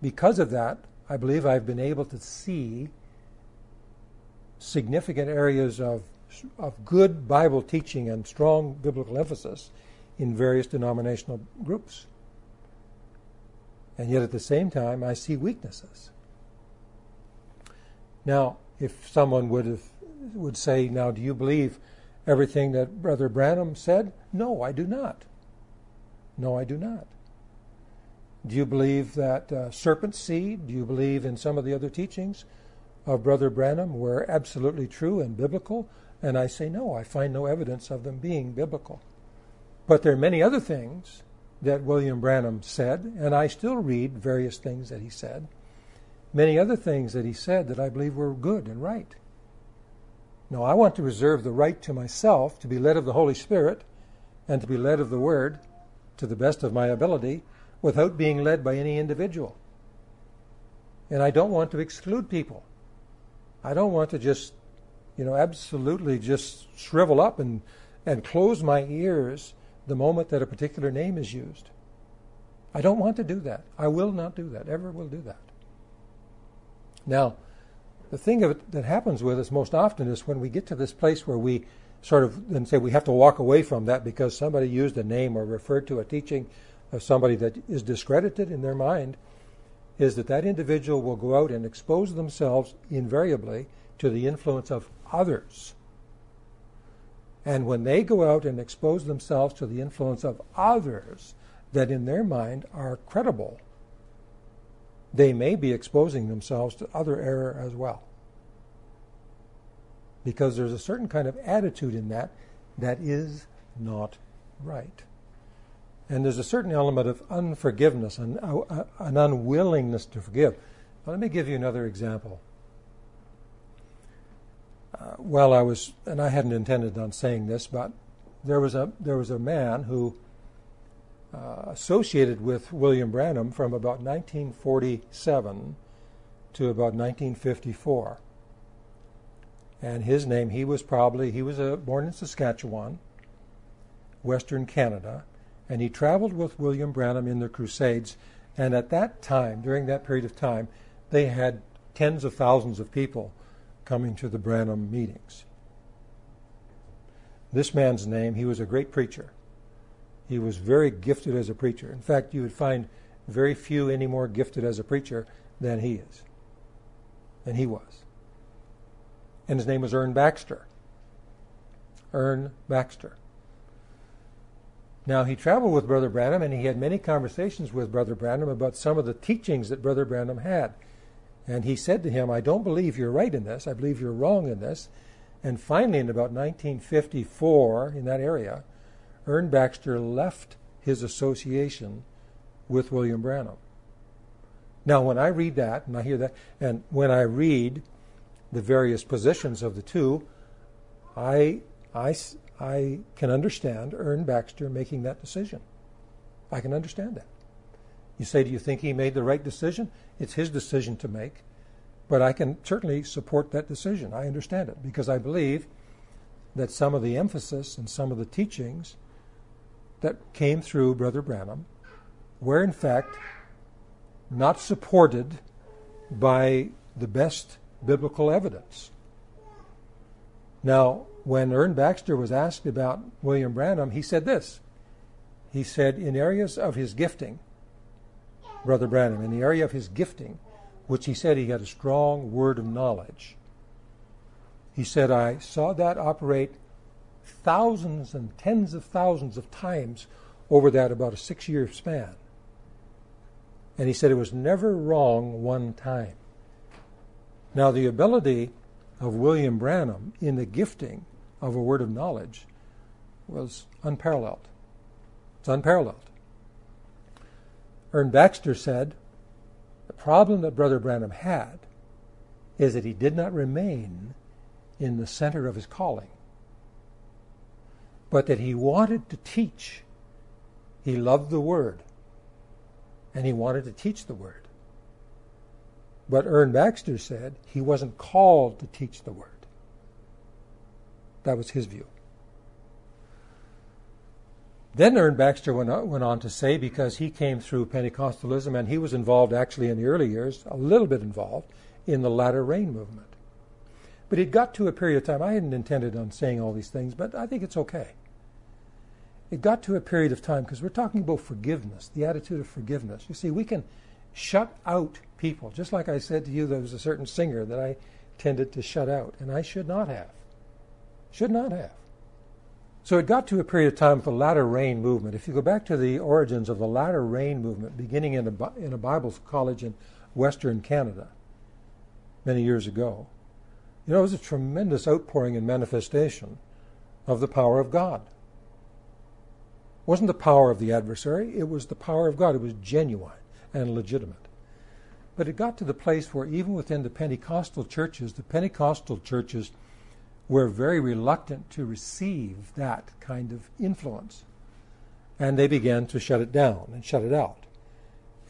because 0.00 0.38
of 0.38 0.50
that, 0.50 0.78
I 1.08 1.16
believe 1.16 1.44
I've 1.44 1.66
been 1.66 1.80
able 1.80 2.04
to 2.06 2.18
see 2.18 2.88
significant 4.60 5.28
areas 5.28 5.80
of 5.80 6.02
of 6.58 6.84
good 6.84 7.26
Bible 7.26 7.60
teaching 7.60 8.08
and 8.08 8.24
strong 8.24 8.74
biblical 8.74 9.18
emphasis 9.18 9.70
in 10.18 10.36
various 10.36 10.66
denominational 10.66 11.40
groups. 11.64 12.06
And 13.98 14.10
yet 14.10 14.22
at 14.22 14.30
the 14.30 14.38
same 14.38 14.70
time, 14.70 15.02
I 15.02 15.14
see 15.14 15.36
weaknesses. 15.36 16.10
Now, 18.24 18.58
if 18.78 19.08
someone 19.08 19.48
would 19.48 19.66
have, 19.66 19.82
would 20.34 20.56
say, 20.56 20.88
"Now, 20.88 21.10
do 21.10 21.20
you 21.20 21.34
believe 21.34 21.80
everything 22.26 22.72
that 22.72 23.02
Brother 23.02 23.28
Branham 23.28 23.74
said?" 23.74 24.12
No, 24.32 24.62
I 24.62 24.72
do 24.72 24.86
not. 24.86 25.24
No, 26.38 26.56
I 26.56 26.64
do 26.64 26.76
not. 26.76 27.06
Do 28.46 28.56
you 28.56 28.64
believe 28.64 29.14
that 29.14 29.52
uh, 29.52 29.70
serpent 29.70 30.14
seed? 30.14 30.66
Do 30.66 30.72
you 30.72 30.86
believe 30.86 31.24
in 31.24 31.36
some 31.36 31.58
of 31.58 31.64
the 31.64 31.74
other 31.74 31.90
teachings 31.90 32.44
of 33.06 33.22
Brother 33.22 33.50
Branham 33.50 33.94
were 33.94 34.30
absolutely 34.30 34.86
true 34.86 35.20
and 35.20 35.36
biblical? 35.36 35.88
And 36.22 36.38
I 36.38 36.46
say, 36.46 36.68
no, 36.68 36.94
I 36.94 37.02
find 37.02 37.32
no 37.32 37.46
evidence 37.46 37.90
of 37.90 38.04
them 38.04 38.18
being 38.18 38.52
biblical. 38.52 39.00
But 39.86 40.02
there 40.02 40.12
are 40.12 40.16
many 40.16 40.42
other 40.42 40.60
things 40.60 41.22
that 41.62 41.82
William 41.82 42.20
Branham 42.20 42.62
said, 42.62 43.12
and 43.18 43.34
I 43.34 43.46
still 43.46 43.76
read 43.76 44.18
various 44.18 44.58
things 44.58 44.88
that 44.90 45.02
he 45.02 45.10
said. 45.10 45.48
Many 46.32 46.58
other 46.58 46.76
things 46.76 47.12
that 47.12 47.24
he 47.24 47.32
said 47.32 47.68
that 47.68 47.80
I 47.80 47.88
believe 47.88 48.14
were 48.14 48.34
good 48.34 48.66
and 48.66 48.82
right. 48.82 49.14
Now, 50.48 50.62
I 50.62 50.74
want 50.74 50.96
to 50.96 51.02
reserve 51.02 51.44
the 51.44 51.52
right 51.52 51.80
to 51.82 51.92
myself 51.92 52.58
to 52.60 52.68
be 52.68 52.78
led 52.78 52.96
of 52.96 53.04
the 53.04 53.12
Holy 53.12 53.34
Spirit 53.34 53.82
and 54.48 54.60
to 54.60 54.66
be 54.66 54.76
led 54.76 55.00
of 55.00 55.10
the 55.10 55.18
Word 55.18 55.60
to 56.16 56.26
the 56.26 56.36
best 56.36 56.62
of 56.62 56.72
my 56.72 56.86
ability 56.88 57.42
without 57.82 58.16
being 58.16 58.42
led 58.42 58.62
by 58.62 58.76
any 58.76 58.98
individual. 58.98 59.56
And 61.08 61.22
I 61.22 61.30
don't 61.30 61.50
want 61.50 61.70
to 61.72 61.78
exclude 61.78 62.28
people. 62.28 62.64
I 63.62 63.74
don't 63.74 63.92
want 63.92 64.10
to 64.10 64.18
just 64.18 64.52
you 65.20 65.26
know, 65.26 65.36
absolutely 65.36 66.18
just 66.18 66.66
shrivel 66.78 67.20
up 67.20 67.38
and, 67.38 67.60
and 68.06 68.24
close 68.24 68.62
my 68.62 68.84
ears 68.84 69.52
the 69.86 69.94
moment 69.94 70.30
that 70.30 70.40
a 70.40 70.46
particular 70.46 70.90
name 70.90 71.18
is 71.18 71.34
used. 71.34 71.68
I 72.72 72.80
don't 72.80 72.98
want 72.98 73.16
to 73.16 73.24
do 73.24 73.38
that. 73.40 73.64
I 73.78 73.88
will 73.88 74.12
not 74.12 74.34
do 74.34 74.48
that. 74.48 74.66
Ever 74.66 74.90
will 74.90 75.08
do 75.08 75.20
that. 75.26 75.40
Now, 77.04 77.36
the 78.10 78.16
thing 78.16 78.40
that 78.70 78.84
happens 78.86 79.22
with 79.22 79.38
us 79.38 79.50
most 79.50 79.74
often 79.74 80.08
is 80.08 80.26
when 80.26 80.40
we 80.40 80.48
get 80.48 80.64
to 80.68 80.74
this 80.74 80.94
place 80.94 81.26
where 81.26 81.36
we 81.36 81.66
sort 82.00 82.24
of 82.24 82.48
then 82.48 82.64
say 82.64 82.78
we 82.78 82.92
have 82.92 83.04
to 83.04 83.12
walk 83.12 83.38
away 83.38 83.62
from 83.62 83.84
that 83.84 84.04
because 84.04 84.34
somebody 84.34 84.70
used 84.70 84.96
a 84.96 85.02
name 85.02 85.36
or 85.36 85.44
referred 85.44 85.86
to 85.88 86.00
a 86.00 86.04
teaching 86.04 86.48
of 86.92 87.02
somebody 87.02 87.36
that 87.36 87.62
is 87.68 87.82
discredited 87.82 88.50
in 88.50 88.62
their 88.62 88.74
mind, 88.74 89.18
is 90.00 90.16
that 90.16 90.28
that 90.28 90.46
individual 90.46 91.02
will 91.02 91.14
go 91.14 91.36
out 91.36 91.50
and 91.50 91.66
expose 91.66 92.14
themselves 92.14 92.74
invariably 92.90 93.66
to 93.98 94.08
the 94.08 94.26
influence 94.26 94.70
of 94.70 94.88
others. 95.12 95.74
And 97.44 97.66
when 97.66 97.84
they 97.84 98.02
go 98.02 98.24
out 98.24 98.46
and 98.46 98.58
expose 98.58 99.04
themselves 99.04 99.52
to 99.54 99.66
the 99.66 99.82
influence 99.82 100.24
of 100.24 100.40
others 100.56 101.34
that 101.74 101.90
in 101.90 102.06
their 102.06 102.24
mind 102.24 102.64
are 102.72 102.96
credible, 103.06 103.60
they 105.12 105.34
may 105.34 105.54
be 105.54 105.70
exposing 105.70 106.28
themselves 106.28 106.74
to 106.76 106.88
other 106.94 107.20
error 107.20 107.54
as 107.60 107.74
well. 107.74 108.02
Because 110.24 110.56
there's 110.56 110.72
a 110.72 110.78
certain 110.78 111.08
kind 111.08 111.28
of 111.28 111.36
attitude 111.44 111.94
in 111.94 112.08
that 112.08 112.30
that 112.78 113.00
is 113.00 113.46
not 113.78 114.16
right. 114.62 115.02
And 116.10 116.24
there's 116.24 116.38
a 116.38 116.44
certain 116.44 116.72
element 116.72 117.06
of 117.06 117.22
unforgiveness 117.30 118.18
and 118.18 118.36
uh, 118.42 118.84
an 118.98 119.16
unwillingness 119.16 120.04
to 120.06 120.20
forgive. 120.20 120.56
Let 121.06 121.20
me 121.20 121.28
give 121.28 121.48
you 121.48 121.54
another 121.54 121.86
example. 121.86 122.40
Uh, 124.92 125.14
well, 125.18 125.52
I 125.52 125.62
was, 125.62 125.92
and 126.04 126.20
I 126.20 126.28
hadn't 126.28 126.52
intended 126.52 126.98
on 126.98 127.12
saying 127.12 127.46
this, 127.46 127.68
but 127.68 127.92
there 128.42 128.58
was 128.58 128.74
a 128.74 128.92
there 128.98 129.16
was 129.16 129.30
a 129.30 129.38
man 129.38 129.84
who 129.84 130.16
uh, 131.32 131.66
associated 131.66 132.40
with 132.40 132.72
William 132.72 133.12
Branham 133.12 133.52
from 133.52 133.72
about 133.72 134.00
1947 134.00 135.76
to 136.54 136.68
about 136.68 136.92
1954, 136.94 138.18
and 139.80 140.04
his 140.04 140.26
name 140.26 140.50
he 140.50 140.64
was 140.64 140.82
probably 140.82 141.30
he 141.30 141.42
was 141.42 141.60
a, 141.60 141.76
born 141.76 142.06
in 142.06 142.12
Saskatchewan, 142.12 142.98
Western 144.24 144.66
Canada, 144.66 145.24
and 145.70 145.80
he 145.80 145.88
traveled 145.88 146.32
with 146.32 146.58
William 146.58 146.90
Branham 146.90 147.28
in 147.28 147.38
the 147.38 147.48
crusades, 147.48 148.16
and 148.58 148.74
at 148.74 148.90
that 148.90 149.22
time, 149.22 149.62
during 149.62 149.86
that 149.86 150.04
period 150.04 150.24
of 150.24 150.34
time, 150.34 150.66
they 151.10 151.26
had 151.26 151.62
tens 151.94 152.24
of 152.24 152.34
thousands 152.34 152.80
of 152.80 152.90
people 152.90 153.32
coming 153.84 154.16
to 154.16 154.28
the 154.28 154.38
Branham 154.38 154.90
meetings. 154.90 155.44
This 157.52 157.72
man's 157.72 158.04
name, 158.04 158.34
he 158.34 158.44
was 158.44 158.58
a 158.58 158.66
great 158.66 158.90
preacher. 158.90 159.32
He 160.28 160.40
was 160.40 160.56
very 160.56 160.90
gifted 160.90 161.36
as 161.36 161.48
a 161.48 161.54
preacher. 161.54 161.90
In 161.92 162.02
fact, 162.02 162.34
you 162.34 162.42
would 162.42 162.52
find 162.52 162.88
very 163.28 163.54
few 163.54 163.88
any 163.88 164.08
more 164.08 164.26
gifted 164.26 164.64
as 164.64 164.80
a 164.80 164.84
preacher 164.84 165.24
than 165.60 165.78
he 165.78 165.94
is. 165.94 166.22
Than 167.44 167.54
he 167.54 167.66
was. 167.66 168.02
And 169.46 169.60
his 169.60 169.68
name 169.68 169.82
was 169.82 169.94
Ern 169.94 170.12
Baxter. 170.12 170.66
Ern 172.12 172.50
Baxter. 172.68 173.16
Now, 175.10 175.24
he 175.24 175.34
traveled 175.34 175.72
with 175.72 175.88
Brother 175.88 176.08
Branham 176.08 176.40
and 176.40 176.54
he 176.54 176.66
had 176.66 176.78
many 176.78 176.96
conversations 176.96 177.72
with 177.72 177.90
Brother 177.90 178.14
Branham 178.14 178.48
about 178.48 178.76
some 178.76 178.96
of 178.96 179.06
the 179.06 179.12
teachings 179.12 179.68
that 179.68 179.82
Brother 179.82 180.04
Branham 180.04 180.38
had. 180.38 180.72
And 181.48 181.64
he 181.64 181.74
said 181.74 182.04
to 182.04 182.10
him, 182.10 182.30
I 182.30 182.40
don't 182.40 182.62
believe 182.62 182.96
you're 182.96 183.10
right 183.10 183.34
in 183.34 183.42
this. 183.42 183.66
I 183.66 183.72
believe 183.72 184.00
you're 184.00 184.12
wrong 184.12 184.46
in 184.46 184.60
this. 184.60 184.88
And 185.42 185.60
finally, 185.60 185.98
in 185.98 186.10
about 186.10 186.30
1954, 186.30 187.94
in 187.96 188.04
that 188.04 188.20
area, 188.20 188.62
Ern 189.26 189.50
Baxter 189.50 189.98
left 189.98 190.54
his 190.80 191.02
association 191.02 192.04
with 192.68 192.92
William 192.92 193.20
Branham. 193.20 193.56
Now, 194.86 195.02
when 195.02 195.18
I 195.18 195.26
read 195.26 195.56
that, 195.56 195.88
and 195.88 195.96
I 195.96 196.02
hear 196.02 196.18
that, 196.18 196.34
and 196.60 196.84
when 196.90 197.10
I 197.10 197.22
read 197.22 197.82
the 198.52 198.62
various 198.62 199.02
positions 199.02 199.60
of 199.60 199.74
the 199.74 199.82
two, 199.82 200.24
I, 201.16 201.62
I, 201.92 202.14
I 202.60 203.00
can 203.16 203.30
understand 203.30 203.94
Ern 203.94 204.24
Baxter 204.24 204.68
making 204.68 205.02
that 205.02 205.20
decision. 205.20 205.60
I 206.52 206.60
can 206.60 206.74
understand 206.74 207.16
that. 207.16 207.26
You 208.18 208.26
say, 208.26 208.44
do 208.44 208.50
you 208.50 208.58
think 208.58 208.82
he 208.82 208.92
made 208.92 209.14
the 209.14 209.22
right 209.22 209.42
decision? 209.42 209.90
It's 210.18 210.34
his 210.34 210.50
decision 210.50 210.96
to 210.98 211.08
make. 211.08 211.36
But 212.08 212.20
I 212.20 212.34
can 212.34 212.62
certainly 212.64 213.02
support 213.02 213.50
that 213.52 213.66
decision. 213.66 214.12
I 214.12 214.26
understand 214.26 214.68
it 214.68 214.82
because 214.82 215.08
I 215.08 215.16
believe 215.16 215.66
that 216.54 216.70
some 216.70 216.94
of 216.94 217.02
the 217.02 217.16
emphasis 217.16 217.78
and 217.78 217.88
some 217.88 218.12
of 218.12 218.18
the 218.18 218.26
teachings 218.26 218.96
that 220.00 220.16
came 220.34 220.60
through 220.60 220.96
Brother 220.96 221.22
Branham 221.22 221.66
were, 222.40 222.62
in 222.62 222.72
fact, 222.72 223.16
not 224.30 224.60
supported 224.60 225.38
by 226.10 226.70
the 226.96 227.08
best 227.08 227.58
biblical 227.84 228.30
evidence. 228.30 228.90
Now, 230.62 231.06
when 231.24 231.52
Ern 231.52 231.74
Baxter 231.74 232.16
was 232.16 232.32
asked 232.32 232.66
about 232.66 233.00
William 233.22 233.52
Branham, 233.52 233.90
he 233.90 234.02
said 234.02 234.24
this. 234.24 234.60
He 235.52 235.62
said, 235.62 235.96
in 235.96 236.16
areas 236.16 236.56
of 236.56 236.74
his 236.74 236.94
gifting, 236.94 237.40
Brother 238.64 238.86
Branham, 238.86 239.22
in 239.22 239.30
the 239.30 239.42
area 239.42 239.64
of 239.64 239.72
his 239.72 239.88
gifting, 239.88 240.38
which 240.86 241.06
he 241.06 241.14
said 241.14 241.36
he 241.36 241.46
had 241.46 241.60
a 241.60 241.66
strong 241.66 242.32
word 242.32 242.58
of 242.58 242.66
knowledge, 242.66 243.36
he 244.72 244.84
said, 244.84 245.10
I 245.10 245.38
saw 245.38 245.72
that 245.74 245.98
operate 245.98 246.54
thousands 247.24 248.14
and 248.14 248.36
tens 248.38 248.74
of 248.74 248.84
thousands 248.84 249.36
of 249.36 249.50
times 249.50 250.06
over 250.48 250.70
that 250.70 250.92
about 250.92 251.12
a 251.12 251.16
six 251.16 251.48
year 251.48 251.70
span. 251.70 252.14
And 253.76 253.88
he 253.88 253.94
said 253.94 254.10
it 254.10 254.14
was 254.14 254.32
never 254.32 254.76
wrong 254.76 255.42
one 255.42 255.72
time. 255.74 256.14
Now, 257.54 257.70
the 257.70 257.86
ability 257.86 258.50
of 259.00 259.14
William 259.14 259.58
Branham 259.58 260.12
in 260.20 260.36
the 260.36 260.46
gifting 260.46 261.04
of 261.40 261.54
a 261.54 261.62
word 261.62 261.80
of 261.80 261.90
knowledge 261.90 262.46
was 263.26 263.66
unparalleled. 263.82 264.48
It's 265.40 265.48
unparalleled. 265.48 266.00
Ern 267.92 268.10
Baxter 268.10 268.54
said 268.54 268.94
the 269.86 269.92
problem 269.92 270.42
that 270.42 270.56
Brother 270.56 270.78
Branham 270.78 271.10
had 271.10 271.58
is 272.58 272.74
that 272.74 272.84
he 272.84 272.92
did 272.92 273.16
not 273.16 273.32
remain 273.32 274.14
in 274.78 274.98
the 274.98 275.06
center 275.06 275.46
of 275.46 275.54
his 275.54 275.66
calling, 275.66 276.08
but 278.10 278.26
that 278.26 278.38
he 278.38 278.54
wanted 278.54 279.08
to 279.08 279.16
teach. 279.18 279.82
He 280.84 280.96
loved 280.96 281.30
the 281.30 281.40
Word, 281.40 281.82
and 283.14 283.26
he 283.26 283.32
wanted 283.32 283.64
to 283.64 283.72
teach 283.72 284.06
the 284.06 284.14
Word. 284.14 284.42
But 286.08 286.26
Ern 286.26 286.52
Baxter 286.52 286.98
said 286.98 287.36
he 287.46 287.60
wasn't 287.60 287.98
called 287.98 288.58
to 288.58 288.66
teach 288.66 289.02
the 289.02 289.12
Word. 289.12 289.39
That 291.24 291.36
was 291.36 291.50
his 291.50 291.66
view. 291.66 291.86
Then 294.74 294.96
Ern 294.96 295.16
Baxter 295.16 295.52
went 295.52 295.68
on, 295.68 295.90
went 295.90 296.04
on 296.04 296.20
to 296.20 296.30
say, 296.30 296.56
because 296.56 296.98
he 296.98 297.10
came 297.10 297.40
through 297.40 297.66
Pentecostalism 297.66 298.56
and 298.56 298.68
he 298.68 298.78
was 298.78 298.94
involved 298.94 299.32
actually 299.32 299.68
in 299.68 299.76
the 299.76 299.86
early 299.86 300.08
years, 300.08 300.44
a 300.46 300.56
little 300.56 300.86
bit 300.86 301.00
involved, 301.02 301.48
in 301.86 302.02
the 302.02 302.10
latter 302.10 302.44
rain 302.44 302.72
movement. 302.72 303.08
But 304.08 304.18
it 304.18 304.30
got 304.30 304.54
to 304.54 304.68
a 304.68 304.72
period 304.72 304.98
of 304.98 305.04
time, 305.04 305.22
I 305.22 305.32
hadn't 305.32 305.54
intended 305.54 305.96
on 305.96 306.12
saying 306.12 306.40
all 306.40 306.52
these 306.52 306.68
things, 306.68 306.94
but 306.94 307.14
I 307.14 307.26
think 307.26 307.42
it's 307.42 307.56
okay. 307.56 307.92
It 309.30 309.42
got 309.42 309.62
to 309.64 309.76
a 309.76 309.80
period 309.80 310.12
of 310.12 310.22
time, 310.22 310.44
because 310.44 310.62
we're 310.62 310.68
talking 310.68 311.02
about 311.02 311.20
forgiveness, 311.20 311.90
the 311.94 312.04
attitude 312.04 312.40
of 312.40 312.46
forgiveness. 312.46 313.06
You 313.08 313.14
see, 313.14 313.30
we 313.30 313.44
can 313.44 313.64
shut 314.12 314.56
out 314.66 314.98
people. 315.18 315.50
Just 315.50 315.72
like 315.72 315.88
I 315.88 315.98
said 315.98 316.24
to 316.24 316.30
you, 316.30 316.46
there 316.46 316.60
was 316.60 316.72
a 316.72 316.78
certain 316.78 317.06
singer 317.06 317.44
that 317.44 317.58
I 317.58 317.76
tended 318.18 318.52
to 318.52 318.62
shut 318.62 318.88
out, 318.88 319.14
and 319.18 319.30
I 319.32 319.42
should 319.42 319.68
not 319.68 319.88
have. 319.88 320.10
Should 321.10 321.30
not 321.30 321.52
have. 321.52 321.72
So 322.82 322.98
it 322.98 323.06
got 323.06 323.26
to 323.28 323.40
a 323.40 323.44
period 323.44 323.72
of 323.72 323.78
time 323.78 323.98
with 323.98 324.04
the 324.04 324.12
latter 324.12 324.46
rain 324.46 324.80
movement. 324.80 325.14
If 325.14 325.28
you 325.28 325.34
go 325.34 325.42
back 325.42 325.64
to 325.66 325.76
the 325.76 325.98
origins 325.98 326.48
of 326.48 326.58
the 326.58 326.66
latter 326.66 327.04
rain 327.04 327.42
movement, 327.42 327.76
beginning 327.76 328.14
in 328.14 328.26
a, 328.26 328.58
in 328.58 328.72
a 328.72 328.78
Bible 328.78 329.14
college 329.26 329.62
in 329.62 329.74
Western 330.14 330.60
Canada 330.60 331.08
many 332.24 332.42
years 332.42 332.66
ago, 332.66 333.06
you 333.86 333.92
know, 333.92 334.00
it 334.00 334.02
was 334.02 334.12
a 334.12 334.18
tremendous 334.18 334.88
outpouring 334.88 335.36
and 335.36 335.46
manifestation 335.46 336.38
of 337.06 337.20
the 337.20 337.28
power 337.28 337.60
of 337.60 337.70
God. 337.70 338.02
It 338.02 339.86
wasn't 339.86 340.08
the 340.08 340.14
power 340.14 340.50
of 340.50 340.58
the 340.58 340.72
adversary, 340.72 341.36
it 341.36 341.48
was 341.48 341.66
the 341.66 341.74
power 341.74 342.06
of 342.08 342.16
God. 342.16 342.34
It 342.34 342.40
was 342.40 342.54
genuine 342.62 343.12
and 343.52 343.74
legitimate. 343.74 344.16
But 345.16 345.28
it 345.28 345.36
got 345.36 345.58
to 345.58 345.64
the 345.64 345.74
place 345.74 346.14
where 346.14 346.26
even 346.26 346.54
within 346.54 346.82
the 346.82 346.90
Pentecostal 346.90 347.64
churches, 347.64 348.14
the 348.14 348.22
Pentecostal 348.22 348.98
churches 348.98 349.50
were 350.30 350.46
very 350.46 350.78
reluctant 350.78 351.50
to 351.50 351.66
receive 351.66 352.54
that 352.54 352.88
kind 353.00 353.32
of 353.32 353.50
influence. 353.58 354.24
And 355.18 355.36
they 355.36 355.48
began 355.48 355.88
to 355.88 355.98
shut 355.98 356.20
it 356.20 356.30
down 356.30 356.70
and 356.72 356.84
shut 356.84 357.02
it 357.02 357.12
out. 357.12 357.46